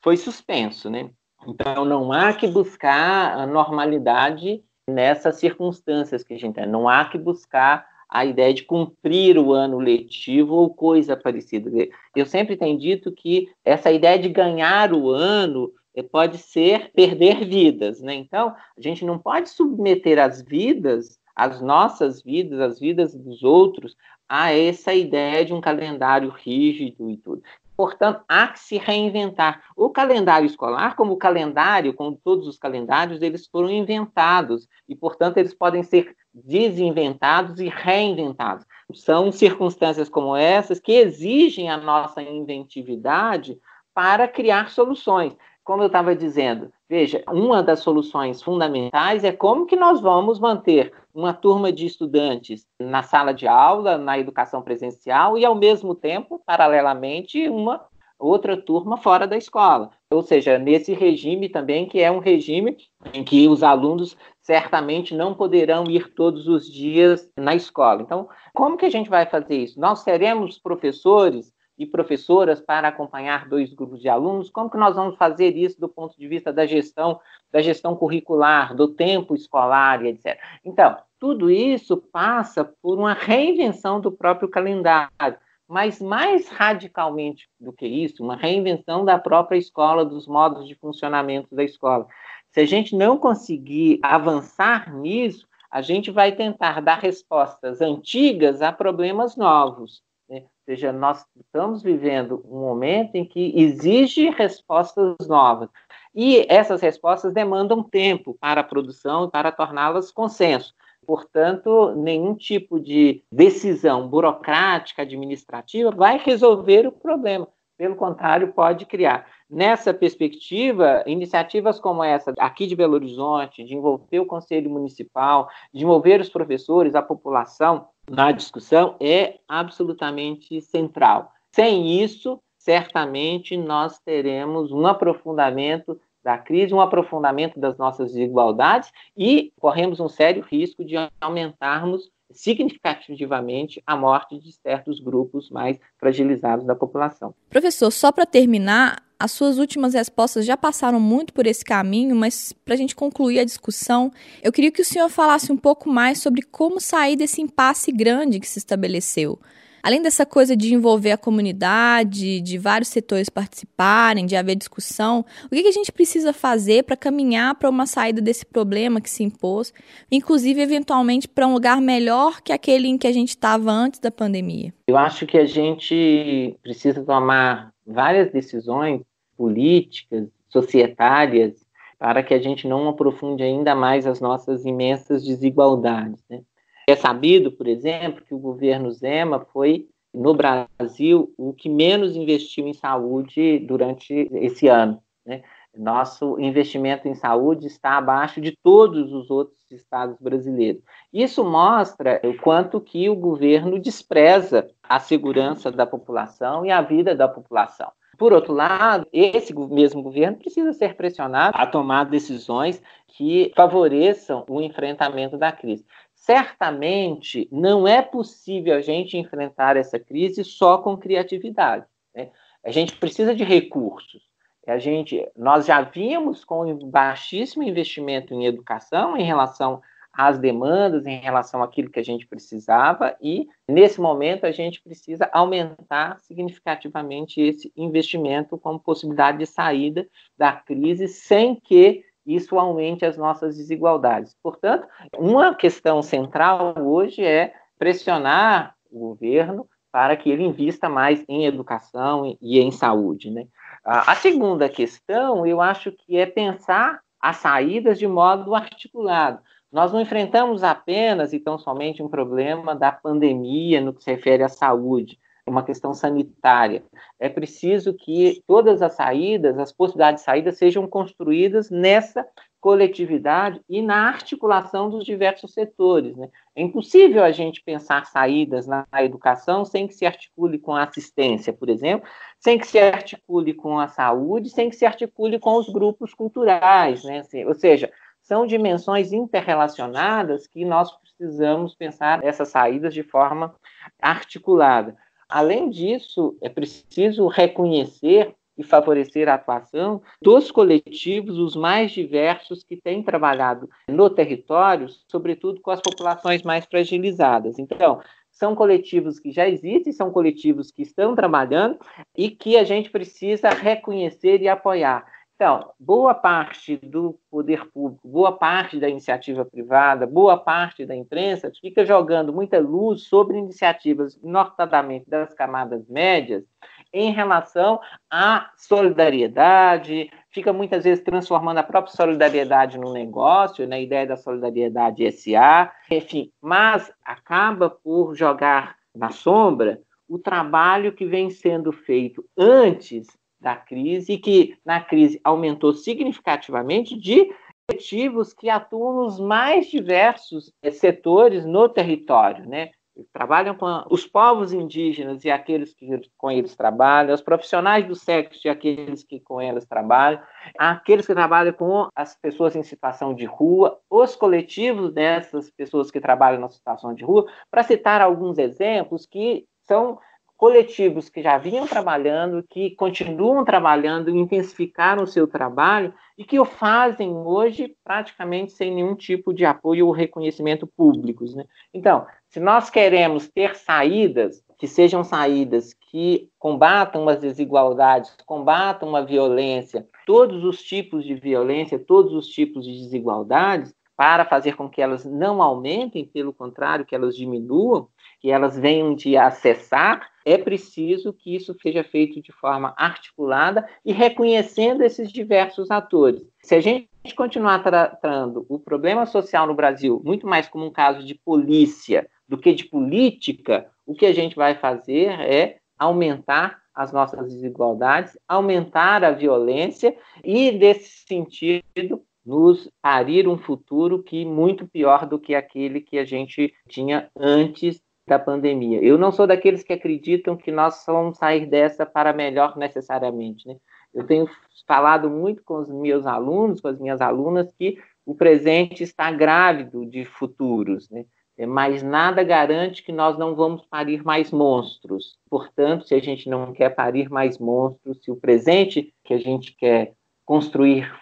foi 0.00 0.16
suspenso, 0.16 0.90
né? 0.90 1.10
Então 1.46 1.84
não 1.84 2.12
há 2.12 2.32
que 2.32 2.48
buscar 2.48 3.36
a 3.36 3.46
normalidade 3.46 4.62
nessas 4.88 5.36
circunstâncias 5.36 6.24
que 6.24 6.34
a 6.34 6.38
gente 6.38 6.54
tem. 6.54 6.66
Não 6.66 6.88
há 6.88 7.04
que 7.04 7.18
buscar 7.18 7.86
a 8.08 8.24
ideia 8.24 8.52
de 8.52 8.64
cumprir 8.64 9.38
o 9.38 9.52
ano 9.52 9.78
letivo 9.78 10.54
ou 10.54 10.74
coisa 10.74 11.16
parecida. 11.16 11.70
Eu 12.14 12.26
sempre 12.26 12.56
tenho 12.56 12.78
dito 12.78 13.10
que 13.10 13.48
essa 13.64 13.90
ideia 13.90 14.18
de 14.18 14.28
ganhar 14.28 14.92
o 14.92 15.10
ano 15.10 15.72
eh, 15.94 16.02
pode 16.02 16.36
ser 16.36 16.90
perder 16.92 17.44
vidas, 17.46 18.02
né? 18.02 18.14
Então, 18.14 18.54
a 18.76 18.80
gente 18.80 19.04
não 19.04 19.18
pode 19.18 19.48
submeter 19.48 20.18
as 20.18 20.42
vidas 20.42 21.18
as 21.34 21.60
nossas 21.60 22.22
vidas, 22.22 22.60
as 22.60 22.78
vidas 22.78 23.14
dos 23.14 23.42
outros, 23.42 23.96
a 24.28 24.52
essa 24.52 24.94
ideia 24.94 25.44
de 25.44 25.52
um 25.52 25.60
calendário 25.60 26.30
rígido 26.30 27.10
e 27.10 27.16
tudo. 27.16 27.42
Portanto, 27.82 28.22
há 28.28 28.46
que 28.46 28.60
se 28.60 28.78
reinventar. 28.78 29.60
O 29.74 29.90
calendário 29.90 30.46
escolar, 30.46 30.94
como 30.94 31.14
o 31.14 31.16
calendário, 31.16 31.92
como 31.92 32.16
todos 32.16 32.46
os 32.46 32.56
calendários, 32.56 33.20
eles 33.20 33.44
foram 33.48 33.68
inventados 33.68 34.68
e, 34.88 34.94
portanto, 34.94 35.38
eles 35.38 35.52
podem 35.52 35.82
ser 35.82 36.14
desinventados 36.32 37.58
e 37.58 37.68
reinventados. 37.68 38.64
São 38.94 39.32
circunstâncias 39.32 40.08
como 40.08 40.36
essas 40.36 40.78
que 40.78 40.92
exigem 40.92 41.70
a 41.70 41.76
nossa 41.76 42.22
inventividade 42.22 43.58
para 43.92 44.28
criar 44.28 44.70
soluções. 44.70 45.36
Como 45.64 45.82
eu 45.82 45.88
estava 45.88 46.14
dizendo, 46.14 46.72
veja, 46.88 47.24
uma 47.26 47.64
das 47.64 47.80
soluções 47.80 48.40
fundamentais 48.40 49.24
é 49.24 49.32
como 49.32 49.66
que 49.66 49.74
nós 49.74 50.00
vamos 50.00 50.38
manter 50.38 50.92
uma 51.14 51.32
turma 51.32 51.72
de 51.72 51.86
estudantes 51.86 52.66
na 52.80 53.02
sala 53.02 53.32
de 53.32 53.46
aula, 53.46 53.98
na 53.98 54.18
educação 54.18 54.62
presencial 54.62 55.36
e, 55.36 55.44
ao 55.44 55.54
mesmo 55.54 55.94
tempo, 55.94 56.42
paralelamente, 56.46 57.48
uma 57.48 57.84
outra 58.18 58.56
turma 58.56 58.96
fora 58.96 59.26
da 59.26 59.36
escola. 59.36 59.90
Ou 60.10 60.22
seja, 60.22 60.58
nesse 60.58 60.94
regime 60.94 61.48
também, 61.48 61.86
que 61.86 62.00
é 62.00 62.10
um 62.10 62.20
regime 62.20 62.76
em 63.12 63.24
que 63.24 63.48
os 63.48 63.62
alunos 63.62 64.16
certamente 64.40 65.14
não 65.14 65.34
poderão 65.34 65.84
ir 65.84 66.14
todos 66.14 66.48
os 66.48 66.70
dias 66.70 67.28
na 67.36 67.54
escola. 67.54 68.02
Então, 68.02 68.28
como 68.54 68.76
que 68.76 68.86
a 68.86 68.90
gente 68.90 69.10
vai 69.10 69.26
fazer 69.26 69.56
isso? 69.56 69.80
Nós 69.80 70.04
teremos 70.04 70.58
professores 70.58 71.52
e 71.82 71.86
professoras 71.86 72.60
para 72.60 72.88
acompanhar 72.88 73.48
dois 73.48 73.74
grupos 73.74 74.00
de 74.00 74.08
alunos? 74.08 74.48
Como 74.48 74.70
que 74.70 74.76
nós 74.76 74.94
vamos 74.94 75.16
fazer 75.16 75.56
isso 75.56 75.80
do 75.80 75.88
ponto 75.88 76.16
de 76.18 76.28
vista 76.28 76.52
da 76.52 76.64
gestão, 76.64 77.20
da 77.50 77.60
gestão 77.60 77.96
curricular, 77.96 78.74
do 78.74 78.88
tempo 78.88 79.34
escolar 79.34 80.04
e 80.04 80.08
etc. 80.08 80.38
Então, 80.64 80.96
tudo 81.18 81.50
isso 81.50 81.96
passa 81.96 82.64
por 82.64 82.98
uma 82.98 83.14
reinvenção 83.14 84.00
do 84.00 84.12
próprio 84.12 84.48
calendário, 84.48 85.36
mas 85.68 86.00
mais 86.00 86.48
radicalmente 86.48 87.48
do 87.58 87.72
que 87.72 87.86
isso, 87.86 88.22
uma 88.22 88.36
reinvenção 88.36 89.04
da 89.04 89.18
própria 89.18 89.58
escola, 89.58 90.04
dos 90.04 90.26
modos 90.26 90.66
de 90.68 90.74
funcionamento 90.74 91.54
da 91.54 91.64
escola. 91.64 92.06
Se 92.52 92.60
a 92.60 92.66
gente 92.66 92.94
não 92.94 93.16
conseguir 93.16 93.98
avançar 94.02 94.94
nisso, 94.94 95.48
a 95.70 95.80
gente 95.80 96.10
vai 96.10 96.32
tentar 96.32 96.80
dar 96.82 96.98
respostas 96.98 97.80
antigas 97.80 98.60
a 98.60 98.70
problemas 98.70 99.36
novos. 99.36 100.02
Né? 100.32 100.38
Ou 100.38 100.64
seja, 100.64 100.90
nós 100.90 101.26
estamos 101.36 101.82
vivendo 101.82 102.42
um 102.48 102.60
momento 102.60 103.16
em 103.16 103.24
que 103.24 103.52
exige 103.54 104.30
respostas 104.30 105.14
novas. 105.28 105.68
E 106.14 106.46
essas 106.48 106.80
respostas 106.80 107.34
demandam 107.34 107.82
tempo 107.82 108.34
para 108.40 108.62
a 108.62 108.64
produção 108.64 109.26
e 109.26 109.30
para 109.30 109.52
torná-las 109.52 110.10
consenso. 110.10 110.74
Portanto, 111.04 111.94
nenhum 111.96 112.34
tipo 112.34 112.80
de 112.80 113.22
decisão 113.30 114.08
burocrática, 114.08 115.02
administrativa, 115.02 115.90
vai 115.90 116.16
resolver 116.16 116.86
o 116.86 116.92
problema. 116.92 117.46
Pelo 117.76 117.96
contrário, 117.96 118.52
pode 118.52 118.86
criar. 118.86 119.26
Nessa 119.50 119.92
perspectiva, 119.92 121.02
iniciativas 121.06 121.80
como 121.80 122.02
essa 122.02 122.32
aqui 122.38 122.66
de 122.66 122.76
Belo 122.76 122.94
Horizonte, 122.94 123.64
de 123.64 123.74
envolver 123.74 124.20
o 124.20 124.26
Conselho 124.26 124.70
Municipal, 124.70 125.48
de 125.74 125.82
envolver 125.82 126.20
os 126.20 126.28
professores, 126.28 126.94
a 126.94 127.02
população 127.02 127.88
na 128.08 128.32
discussão, 128.32 128.96
é 129.00 129.38
absolutamente 129.48 130.60
central. 130.60 131.32
Sem 131.52 132.02
isso, 132.02 132.40
certamente 132.58 133.56
nós 133.56 133.98
teremos 134.00 134.72
um 134.72 134.86
aprofundamento 134.86 136.00
da 136.22 136.38
crise, 136.38 136.72
um 136.72 136.80
aprofundamento 136.80 137.58
das 137.58 137.76
nossas 137.76 138.12
desigualdades 138.12 138.92
e 139.16 139.52
corremos 139.58 139.98
um 139.98 140.08
sério 140.08 140.42
risco 140.42 140.84
de 140.84 140.94
aumentarmos 141.20 142.10
significativamente 142.30 143.82
a 143.86 143.96
morte 143.96 144.38
de 144.38 144.52
certos 144.52 145.00
grupos 145.00 145.50
mais 145.50 145.78
fragilizados 145.98 146.64
da 146.64 146.74
população. 146.74 147.34
Professor, 147.50 147.90
só 147.90 148.10
para 148.10 148.24
terminar, 148.24 149.02
as 149.22 149.30
suas 149.30 149.56
últimas 149.58 149.94
respostas 149.94 150.44
já 150.44 150.56
passaram 150.56 150.98
muito 150.98 151.32
por 151.32 151.46
esse 151.46 151.64
caminho, 151.64 152.16
mas 152.16 152.52
para 152.64 152.74
a 152.74 152.76
gente 152.76 152.92
concluir 152.92 153.38
a 153.38 153.44
discussão, 153.44 154.10
eu 154.42 154.50
queria 154.50 154.72
que 154.72 154.82
o 154.82 154.84
senhor 154.84 155.08
falasse 155.08 155.52
um 155.52 155.56
pouco 155.56 155.88
mais 155.88 156.18
sobre 156.18 156.42
como 156.42 156.80
sair 156.80 157.14
desse 157.14 157.40
impasse 157.40 157.92
grande 157.92 158.40
que 158.40 158.48
se 158.48 158.58
estabeleceu. 158.58 159.38
Além 159.80 160.02
dessa 160.02 160.26
coisa 160.26 160.56
de 160.56 160.74
envolver 160.74 161.12
a 161.12 161.16
comunidade, 161.16 162.40
de 162.40 162.58
vários 162.58 162.88
setores 162.88 163.28
participarem, 163.28 164.26
de 164.26 164.34
haver 164.34 164.56
discussão, 164.56 165.24
o 165.46 165.48
que, 165.50 165.68
a 165.68 165.72
gente 165.72 165.92
precisa 165.92 166.32
fazer 166.32 166.82
para 166.82 166.96
caminhar 166.96 167.54
para 167.54 167.70
uma 167.70 167.86
saída 167.86 168.20
desse 168.20 168.44
problema 168.44 169.00
que 169.00 169.10
se 169.10 169.22
impôs, 169.22 169.72
inclusive, 170.10 170.60
eventualmente, 170.60 171.28
para 171.28 171.46
um 171.46 171.52
lugar 171.52 171.80
melhor 171.80 172.40
que 172.40 172.52
aquele 172.52 172.88
em 172.88 172.98
que 172.98 173.06
a 173.06 173.12
gente 173.12 173.30
estava 173.30 173.70
antes 173.70 174.00
da 174.00 174.10
pandemia? 174.10 174.74
Eu 174.88 174.96
acho 174.96 175.26
que 175.26 175.38
a 175.38 175.46
gente 175.46 176.56
precisa 176.60 177.04
tomar 177.04 177.72
várias 177.86 178.32
decisões 178.32 179.00
políticas, 179.36 180.28
societárias, 180.48 181.66
para 181.98 182.22
que 182.22 182.34
a 182.34 182.40
gente 182.40 182.66
não 182.66 182.88
aprofunde 182.88 183.42
ainda 183.42 183.74
mais 183.74 184.06
as 184.06 184.20
nossas 184.20 184.64
imensas 184.64 185.24
desigualdades. 185.24 186.22
Né? 186.28 186.42
É 186.88 186.96
sabido, 186.96 187.52
por 187.52 187.68
exemplo, 187.68 188.24
que 188.24 188.34
o 188.34 188.38
governo 188.38 188.90
Zema 188.90 189.40
foi, 189.52 189.88
no 190.12 190.34
Brasil, 190.34 191.32
o 191.38 191.52
que 191.52 191.68
menos 191.68 192.16
investiu 192.16 192.66
em 192.66 192.72
saúde 192.72 193.60
durante 193.60 194.28
esse 194.32 194.66
ano. 194.68 195.00
Né? 195.24 195.42
Nosso 195.76 196.38
investimento 196.38 197.08
em 197.08 197.14
saúde 197.14 197.66
está 197.66 197.96
abaixo 197.96 198.40
de 198.40 198.58
todos 198.62 199.12
os 199.12 199.30
outros 199.30 199.58
estados 199.70 200.18
brasileiros. 200.20 200.82
Isso 201.12 201.42
mostra 201.42 202.20
o 202.24 202.36
quanto 202.36 202.80
que 202.80 203.08
o 203.08 203.16
governo 203.16 203.78
despreza 203.78 204.68
a 204.82 204.98
segurança 204.98 205.70
da 205.70 205.86
população 205.86 206.66
e 206.66 206.70
a 206.70 206.82
vida 206.82 207.14
da 207.14 207.26
população. 207.26 207.90
Por 208.18 208.32
outro 208.32 208.52
lado, 208.52 209.06
esse 209.12 209.54
mesmo 209.54 210.02
governo 210.02 210.36
precisa 210.36 210.72
ser 210.72 210.94
pressionado 210.94 211.56
a 211.56 211.66
tomar 211.66 212.04
decisões 212.04 212.82
que 213.08 213.52
favoreçam 213.56 214.44
o 214.48 214.60
enfrentamento 214.60 215.36
da 215.36 215.50
crise 215.50 215.84
certamente 216.22 217.48
não 217.50 217.86
é 217.86 218.00
possível 218.00 218.76
a 218.76 218.80
gente 218.80 219.18
enfrentar 219.18 219.76
essa 219.76 219.98
crise 219.98 220.44
só 220.44 220.78
com 220.78 220.96
criatividade. 220.96 221.84
Né? 222.14 222.30
A 222.64 222.70
gente 222.70 222.96
precisa 222.96 223.34
de 223.34 223.42
recursos. 223.42 224.22
A 224.68 224.78
gente, 224.78 225.28
nós 225.36 225.66
já 225.66 225.82
vimos 225.82 226.44
com 226.44 226.78
baixíssimo 226.88 227.64
investimento 227.64 228.32
em 228.32 228.46
educação 228.46 229.16
em 229.16 229.24
relação 229.24 229.82
às 230.12 230.38
demandas, 230.38 231.06
em 231.06 231.18
relação 231.18 231.62
àquilo 231.62 231.90
que 231.90 231.98
a 231.98 232.04
gente 232.04 232.26
precisava, 232.26 233.16
e 233.20 233.46
nesse 233.66 234.00
momento 234.00 234.44
a 234.44 234.52
gente 234.52 234.82
precisa 234.82 235.28
aumentar 235.32 236.18
significativamente 236.20 237.40
esse 237.40 237.72
investimento 237.76 238.58
como 238.58 238.78
possibilidade 238.78 239.38
de 239.38 239.46
saída 239.46 240.06
da 240.36 240.52
crise 240.52 241.08
sem 241.08 241.54
que 241.54 242.04
isso 242.26 242.58
aumente 242.58 243.04
as 243.04 243.16
nossas 243.16 243.56
desigualdades. 243.56 244.36
Portanto, 244.42 244.86
uma 245.16 245.54
questão 245.54 246.02
central 246.02 246.74
hoje 246.78 247.24
é 247.24 247.54
pressionar 247.78 248.76
o 248.90 249.08
governo 249.08 249.66
para 249.90 250.16
que 250.16 250.30
ele 250.30 250.44
invista 250.44 250.88
mais 250.88 251.24
em 251.28 251.44
educação 251.44 252.36
e 252.40 252.60
em 252.60 252.70
saúde. 252.70 253.30
Né? 253.30 253.46
A 253.84 254.14
segunda 254.14 254.68
questão, 254.68 255.46
eu 255.46 255.60
acho 255.60 255.92
que 255.92 256.16
é 256.16 256.24
pensar 256.24 257.00
as 257.20 257.36
saídas 257.36 257.98
de 257.98 258.06
modo 258.06 258.54
articulado. 258.54 259.40
Nós 259.72 259.90
não 259.90 260.00
enfrentamos 260.00 260.62
apenas 260.62 261.32
e 261.32 261.40
tão 261.40 261.58
somente 261.58 262.02
um 262.02 262.08
problema 262.08 262.74
da 262.74 262.92
pandemia 262.92 263.80
no 263.80 263.94
que 263.94 264.04
se 264.04 264.10
refere 264.10 264.42
à 264.42 264.48
saúde 264.48 265.18
uma 265.46 265.64
questão 265.64 265.92
sanitária. 265.92 266.84
É 267.18 267.28
preciso 267.28 267.94
que 267.94 268.42
todas 268.46 268.80
as 268.80 268.94
saídas, 268.94 269.58
as 269.58 269.72
possibilidades 269.72 270.20
de 270.20 270.24
saída, 270.24 270.52
sejam 270.52 270.86
construídas 270.86 271.68
nessa 271.70 272.24
coletividade 272.60 273.60
e 273.68 273.82
na 273.82 274.06
articulação 274.06 274.88
dos 274.88 275.04
diversos 275.04 275.52
setores. 275.52 276.16
Né? 276.16 276.28
É 276.54 276.62
impossível 276.62 277.24
a 277.24 277.32
gente 277.32 277.60
pensar 277.60 278.06
saídas 278.06 278.68
na 278.68 278.86
educação 279.00 279.64
sem 279.64 279.88
que 279.88 279.94
se 279.94 280.06
articule 280.06 280.60
com 280.60 280.72
a 280.72 280.84
assistência, 280.84 281.52
por 281.52 281.68
exemplo, 281.68 282.08
sem 282.38 282.56
que 282.56 282.66
se 282.68 282.78
articule 282.78 283.52
com 283.52 283.80
a 283.80 283.88
saúde, 283.88 284.48
sem 284.48 284.70
que 284.70 284.76
se 284.76 284.86
articule 284.86 285.40
com 285.40 285.56
os 285.56 285.68
grupos 285.68 286.14
culturais. 286.14 287.02
Né? 287.02 287.18
Assim, 287.18 287.44
ou 287.44 287.54
seja, 287.54 287.90
são 288.22 288.46
dimensões 288.46 289.12
interrelacionadas 289.12 290.46
que 290.46 290.64
nós 290.64 290.90
precisamos 291.00 291.74
pensar 291.74 292.24
essas 292.24 292.48
saídas 292.48 292.94
de 292.94 293.02
forma 293.02 293.54
articulada. 294.00 294.96
Além 295.28 295.70
disso, 295.70 296.36
é 296.40 296.48
preciso 296.48 297.26
reconhecer 297.26 298.34
e 298.56 298.62
favorecer 298.62 299.28
a 299.28 299.34
atuação 299.34 300.02
dos 300.20 300.50
coletivos, 300.50 301.38
os 301.38 301.56
mais 301.56 301.90
diversos 301.90 302.62
que 302.62 302.76
têm 302.76 303.02
trabalhado 303.02 303.68
no 303.88 304.10
território, 304.10 304.88
sobretudo 305.08 305.60
com 305.60 305.70
as 305.70 305.80
populações 305.80 306.42
mais 306.42 306.66
fragilizadas. 306.66 307.58
Então, 307.58 308.00
são 308.30 308.54
coletivos 308.54 309.18
que 309.18 309.30
já 309.30 309.48
existem, 309.48 309.92
são 309.92 310.10
coletivos 310.10 310.70
que 310.70 310.82
estão 310.82 311.14
trabalhando 311.14 311.78
e 312.16 312.30
que 312.30 312.56
a 312.56 312.64
gente 312.64 312.90
precisa 312.90 313.50
reconhecer 313.50 314.40
e 314.40 314.48
apoiar. 314.48 315.04
Então, 315.34 315.72
boa 315.78 316.14
parte 316.14 316.76
do 316.76 317.18
poder 317.30 317.66
público, 317.72 318.06
boa 318.06 318.32
parte 318.32 318.78
da 318.78 318.88
iniciativa 318.88 319.44
privada, 319.44 320.06
boa 320.06 320.38
parte 320.38 320.86
da 320.86 320.94
imprensa 320.94 321.50
fica 321.60 321.84
jogando 321.84 322.32
muita 322.32 322.60
luz 322.60 323.08
sobre 323.08 323.38
iniciativas, 323.38 324.18
notadamente 324.22 325.08
das 325.10 325.34
camadas 325.34 325.88
médias, 325.88 326.44
em 326.92 327.10
relação 327.10 327.80
à 328.10 328.50
solidariedade, 328.56 330.10
fica 330.30 330.52
muitas 330.52 330.84
vezes 330.84 331.02
transformando 331.02 331.58
a 331.58 331.62
própria 331.62 331.94
solidariedade 331.94 332.78
no 332.78 332.92
negócio, 332.92 333.66
na 333.66 333.80
ideia 333.80 334.06
da 334.06 334.16
solidariedade 334.16 335.10
SA, 335.10 335.72
enfim, 335.90 336.30
mas 336.40 336.92
acaba 337.04 337.70
por 337.70 338.14
jogar 338.14 338.76
na 338.94 339.10
sombra 339.10 339.80
o 340.06 340.18
trabalho 340.18 340.92
que 340.92 341.06
vem 341.06 341.30
sendo 341.30 341.72
feito 341.72 342.24
antes 342.36 343.06
da 343.42 343.56
crise, 343.56 344.12
e 344.12 344.18
que 344.18 344.56
na 344.64 344.80
crise 344.80 345.20
aumentou 345.22 345.74
significativamente, 345.74 346.96
de 346.98 347.28
coletivos 347.66 348.32
que 348.32 348.48
atuam 348.48 349.04
nos 349.04 349.20
mais 349.20 349.66
diversos 349.66 350.52
eh, 350.62 350.70
setores 350.70 351.44
no 351.44 351.68
território, 351.68 352.46
né? 352.48 352.70
Trabalham 353.10 353.54
com 353.54 353.84
os 353.90 354.06
povos 354.06 354.52
indígenas 354.52 355.24
e 355.24 355.30
aqueles 355.30 355.72
que 355.72 355.88
com 356.18 356.30
eles 356.30 356.54
trabalham, 356.54 357.14
os 357.14 357.22
profissionais 357.22 357.86
do 357.86 357.94
sexo 357.94 358.46
e 358.46 358.50
aqueles 358.50 359.02
que 359.02 359.18
com 359.18 359.40
eles 359.40 359.64
trabalham, 359.64 360.20
aqueles 360.58 361.06
que 361.06 361.14
trabalham 361.14 361.54
com 361.54 361.88
as 361.96 362.14
pessoas 362.14 362.54
em 362.54 362.62
situação 362.62 363.14
de 363.14 363.24
rua, 363.24 363.80
os 363.88 364.14
coletivos 364.14 364.92
dessas 364.92 365.50
pessoas 365.50 365.90
que 365.90 366.00
trabalham 366.00 366.40
na 366.40 366.50
situação 366.50 366.92
de 366.94 367.02
rua, 367.02 367.26
para 367.50 367.62
citar 367.62 368.02
alguns 368.02 368.36
exemplos 368.36 369.06
que 369.06 369.46
são 369.62 369.98
coletivos 370.42 371.08
que 371.08 371.22
já 371.22 371.38
vinham 371.38 371.68
trabalhando, 371.68 372.44
que 372.50 372.74
continuam 372.74 373.44
trabalhando, 373.44 374.10
intensificaram 374.10 375.04
o 375.04 375.06
seu 375.06 375.28
trabalho 375.28 375.94
e 376.18 376.24
que 376.24 376.40
o 376.40 376.44
fazem 376.44 377.14
hoje 377.14 377.76
praticamente 377.84 378.50
sem 378.50 378.74
nenhum 378.74 378.96
tipo 378.96 379.32
de 379.32 379.44
apoio 379.44 379.86
ou 379.86 379.92
reconhecimento 379.92 380.66
públicos. 380.66 381.32
Né? 381.32 381.44
Então, 381.72 382.04
se 382.28 382.40
nós 382.40 382.70
queremos 382.70 383.28
ter 383.28 383.54
saídas 383.54 384.42
que 384.58 384.66
sejam 384.66 385.04
saídas 385.04 385.74
que 385.74 386.28
combatam 386.40 387.08
as 387.08 387.20
desigualdades, 387.20 388.12
combatam 388.26 388.96
a 388.96 389.00
violência, 389.00 389.86
todos 390.04 390.42
os 390.42 390.60
tipos 390.60 391.04
de 391.04 391.14
violência, 391.14 391.78
todos 391.78 392.12
os 392.12 392.26
tipos 392.26 392.64
de 392.64 392.72
desigualdades, 392.72 393.72
para 393.96 394.24
fazer 394.24 394.56
com 394.56 394.68
que 394.68 394.82
elas 394.82 395.04
não 395.04 395.40
aumentem, 395.40 396.04
pelo 396.04 396.32
contrário, 396.32 396.84
que 396.84 396.92
elas 396.92 397.14
diminuam, 397.14 397.86
que 398.22 398.30
elas 398.30 398.56
venham 398.56 398.94
de 398.94 399.16
acessar, 399.16 400.08
é 400.24 400.38
preciso 400.38 401.12
que 401.12 401.34
isso 401.34 401.52
seja 401.60 401.82
feito 401.82 402.22
de 402.22 402.30
forma 402.30 402.72
articulada 402.78 403.68
e 403.84 403.92
reconhecendo 403.92 404.82
esses 404.82 405.10
diversos 405.10 405.72
atores. 405.72 406.22
Se 406.40 406.54
a 406.54 406.60
gente 406.60 406.88
continuar 407.16 407.64
tratando 407.64 408.46
o 408.48 408.60
problema 408.60 409.06
social 409.06 409.44
no 409.44 409.54
Brasil 409.54 410.00
muito 410.04 410.24
mais 410.24 410.46
como 410.46 410.64
um 410.64 410.70
caso 410.70 411.04
de 411.04 411.16
polícia 411.16 412.08
do 412.28 412.38
que 412.38 412.54
de 412.54 412.64
política, 412.64 413.68
o 413.84 413.92
que 413.92 414.06
a 414.06 414.14
gente 414.14 414.36
vai 414.36 414.54
fazer 414.54 415.08
é 415.20 415.56
aumentar 415.76 416.62
as 416.72 416.92
nossas 416.92 417.28
desigualdades, 417.28 418.16
aumentar 418.28 419.02
a 419.02 419.10
violência 419.10 419.96
e, 420.24 420.52
nesse 420.52 421.04
sentido, 421.06 422.00
nos 422.24 422.70
parir 422.80 423.26
um 423.26 423.36
futuro 423.36 424.00
que 424.00 424.24
muito 424.24 424.66
pior 424.68 425.06
do 425.06 425.18
que 425.18 425.34
aquele 425.34 425.80
que 425.80 425.98
a 425.98 426.04
gente 426.04 426.54
tinha 426.68 427.10
antes 427.16 427.82
da 428.06 428.18
pandemia. 428.18 428.82
Eu 428.82 428.98
não 428.98 429.12
sou 429.12 429.26
daqueles 429.26 429.62
que 429.62 429.72
acreditam 429.72 430.36
que 430.36 430.50
nós 430.50 430.84
vamos 430.86 431.18
sair 431.18 431.46
dessa 431.46 431.86
para 431.86 432.12
melhor 432.12 432.56
necessariamente. 432.56 433.46
Né? 433.46 433.56
Eu 433.94 434.04
tenho 434.04 434.28
falado 434.66 435.08
muito 435.08 435.42
com 435.44 435.58
os 435.58 435.70
meus 435.70 436.06
alunos, 436.06 436.60
com 436.60 436.68
as 436.68 436.78
minhas 436.78 437.00
alunas, 437.00 437.52
que 437.52 437.78
o 438.04 438.14
presente 438.14 438.82
está 438.82 439.10
grávido 439.10 439.86
de 439.86 440.04
futuros, 440.04 440.90
né? 440.90 441.04
mas 441.46 441.82
nada 441.82 442.22
garante 442.22 442.82
que 442.82 442.92
nós 442.92 443.16
não 443.16 443.34
vamos 443.34 443.64
parir 443.66 444.04
mais 444.04 444.30
monstros. 444.30 445.16
Portanto, 445.30 445.86
se 445.86 445.94
a 445.94 446.00
gente 446.00 446.28
não 446.28 446.52
quer 446.52 446.70
parir 446.70 447.08
mais 447.08 447.38
monstros, 447.38 448.02
se 448.02 448.10
o 448.10 448.16
presente 448.16 448.92
que 449.04 449.14
a 449.14 449.18
gente 449.18 449.54
quer 449.56 449.92
construir 450.24 450.92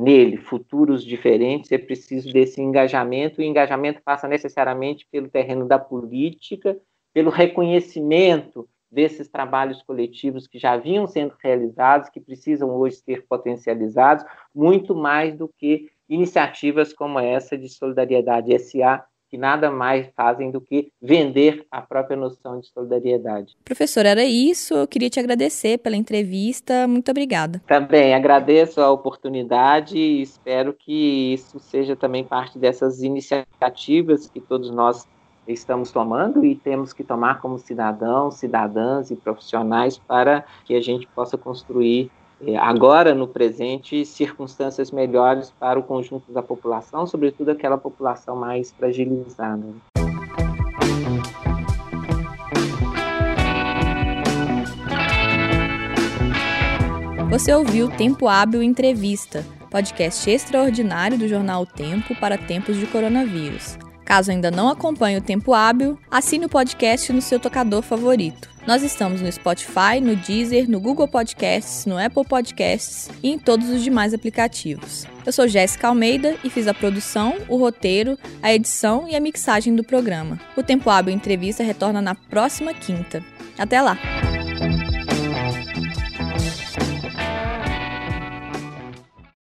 nele 0.00 0.36
futuros 0.38 1.04
diferentes, 1.04 1.70
é 1.70 1.78
preciso 1.78 2.32
desse 2.32 2.60
engajamento, 2.60 3.40
e 3.40 3.46
engajamento 3.46 4.00
passa 4.02 4.26
necessariamente 4.26 5.06
pelo 5.10 5.28
terreno 5.28 5.66
da 5.66 5.78
política, 5.78 6.76
pelo 7.12 7.30
reconhecimento 7.30 8.68
desses 8.90 9.28
trabalhos 9.28 9.82
coletivos 9.82 10.48
que 10.48 10.58
já 10.58 10.76
vinham 10.76 11.06
sendo 11.06 11.34
realizados, 11.42 12.08
que 12.08 12.20
precisam 12.20 12.70
hoje 12.70 12.96
ser 12.96 13.26
potencializados, 13.28 14.24
muito 14.54 14.94
mais 14.94 15.36
do 15.36 15.48
que 15.48 15.90
iniciativas 16.08 16.92
como 16.92 17.20
essa 17.20 17.56
de 17.56 17.68
Solidariedade 17.68 18.58
SA, 18.58 19.04
que 19.30 19.38
nada 19.38 19.70
mais 19.70 20.08
fazem 20.16 20.50
do 20.50 20.60
que 20.60 20.92
vender 21.00 21.64
a 21.70 21.80
própria 21.80 22.16
noção 22.16 22.58
de 22.58 22.66
solidariedade. 22.66 23.56
Professor, 23.64 24.04
era 24.04 24.24
isso. 24.24 24.74
Eu 24.74 24.88
queria 24.88 25.08
te 25.08 25.20
agradecer 25.20 25.78
pela 25.78 25.96
entrevista. 25.96 26.88
Muito 26.88 27.10
obrigada. 27.10 27.62
Também 27.66 28.14
agradeço 28.14 28.80
a 28.80 28.90
oportunidade 28.90 29.96
e 29.96 30.22
espero 30.22 30.72
que 30.72 31.34
isso 31.34 31.60
seja 31.60 31.94
também 31.94 32.24
parte 32.24 32.58
dessas 32.58 33.02
iniciativas 33.02 34.28
que 34.28 34.40
todos 34.40 34.70
nós 34.70 35.06
estamos 35.46 35.90
tomando 35.90 36.44
e 36.44 36.54
temos 36.54 36.92
que 36.92 37.04
tomar 37.04 37.40
como 37.40 37.58
cidadãos, 37.58 38.36
cidadãs 38.36 39.10
e 39.10 39.16
profissionais 39.16 39.98
para 39.98 40.44
que 40.64 40.74
a 40.74 40.80
gente 40.80 41.06
possa 41.08 41.36
construir 41.36 42.10
agora, 42.58 43.14
no 43.14 43.28
presente, 43.28 44.04
circunstâncias 44.04 44.90
melhores 44.90 45.52
para 45.58 45.78
o 45.78 45.82
conjunto 45.82 46.32
da 46.32 46.42
população, 46.42 47.06
sobretudo 47.06 47.50
aquela 47.50 47.76
população 47.76 48.34
mais 48.36 48.72
fragilizada. 48.72 49.66
Você 57.30 57.54
ouviu 57.54 57.88
Tempo 57.88 58.26
Hábil 58.26 58.60
Entrevista, 58.60 59.46
podcast 59.70 60.28
extraordinário 60.28 61.16
do 61.16 61.28
jornal 61.28 61.62
o 61.62 61.66
Tempo 61.66 62.12
para 62.16 62.36
tempos 62.36 62.76
de 62.76 62.86
coronavírus. 62.86 63.78
Caso 64.04 64.32
ainda 64.32 64.50
não 64.50 64.68
acompanhe 64.68 65.16
o 65.16 65.22
Tempo 65.22 65.54
Hábil, 65.54 65.96
assine 66.10 66.46
o 66.46 66.48
podcast 66.48 67.12
no 67.12 67.22
seu 67.22 67.38
tocador 67.38 67.82
favorito. 67.82 68.49
Nós 68.66 68.82
estamos 68.82 69.20
no 69.20 69.32
Spotify, 69.32 70.00
no 70.02 70.14
Deezer, 70.14 70.70
no 70.70 70.80
Google 70.80 71.08
Podcasts, 71.08 71.86
no 71.86 71.98
Apple 71.98 72.24
Podcasts 72.24 73.08
e 73.22 73.30
em 73.30 73.38
todos 73.38 73.68
os 73.68 73.82
demais 73.82 74.12
aplicativos. 74.12 75.06
Eu 75.24 75.32
sou 75.32 75.48
Jéssica 75.48 75.88
Almeida 75.88 76.36
e 76.44 76.50
fiz 76.50 76.68
a 76.68 76.74
produção, 76.74 77.36
o 77.48 77.56
roteiro, 77.56 78.18
a 78.42 78.52
edição 78.52 79.08
e 79.08 79.16
a 79.16 79.20
mixagem 79.20 79.74
do 79.74 79.82
programa. 79.82 80.38
O 80.56 80.62
Tempo 80.62 80.90
Hábil 80.90 81.14
Entrevista 81.14 81.62
retorna 81.62 82.02
na 82.02 82.14
próxima 82.14 82.74
quinta. 82.74 83.24
Até 83.58 83.80
lá! 83.80 83.98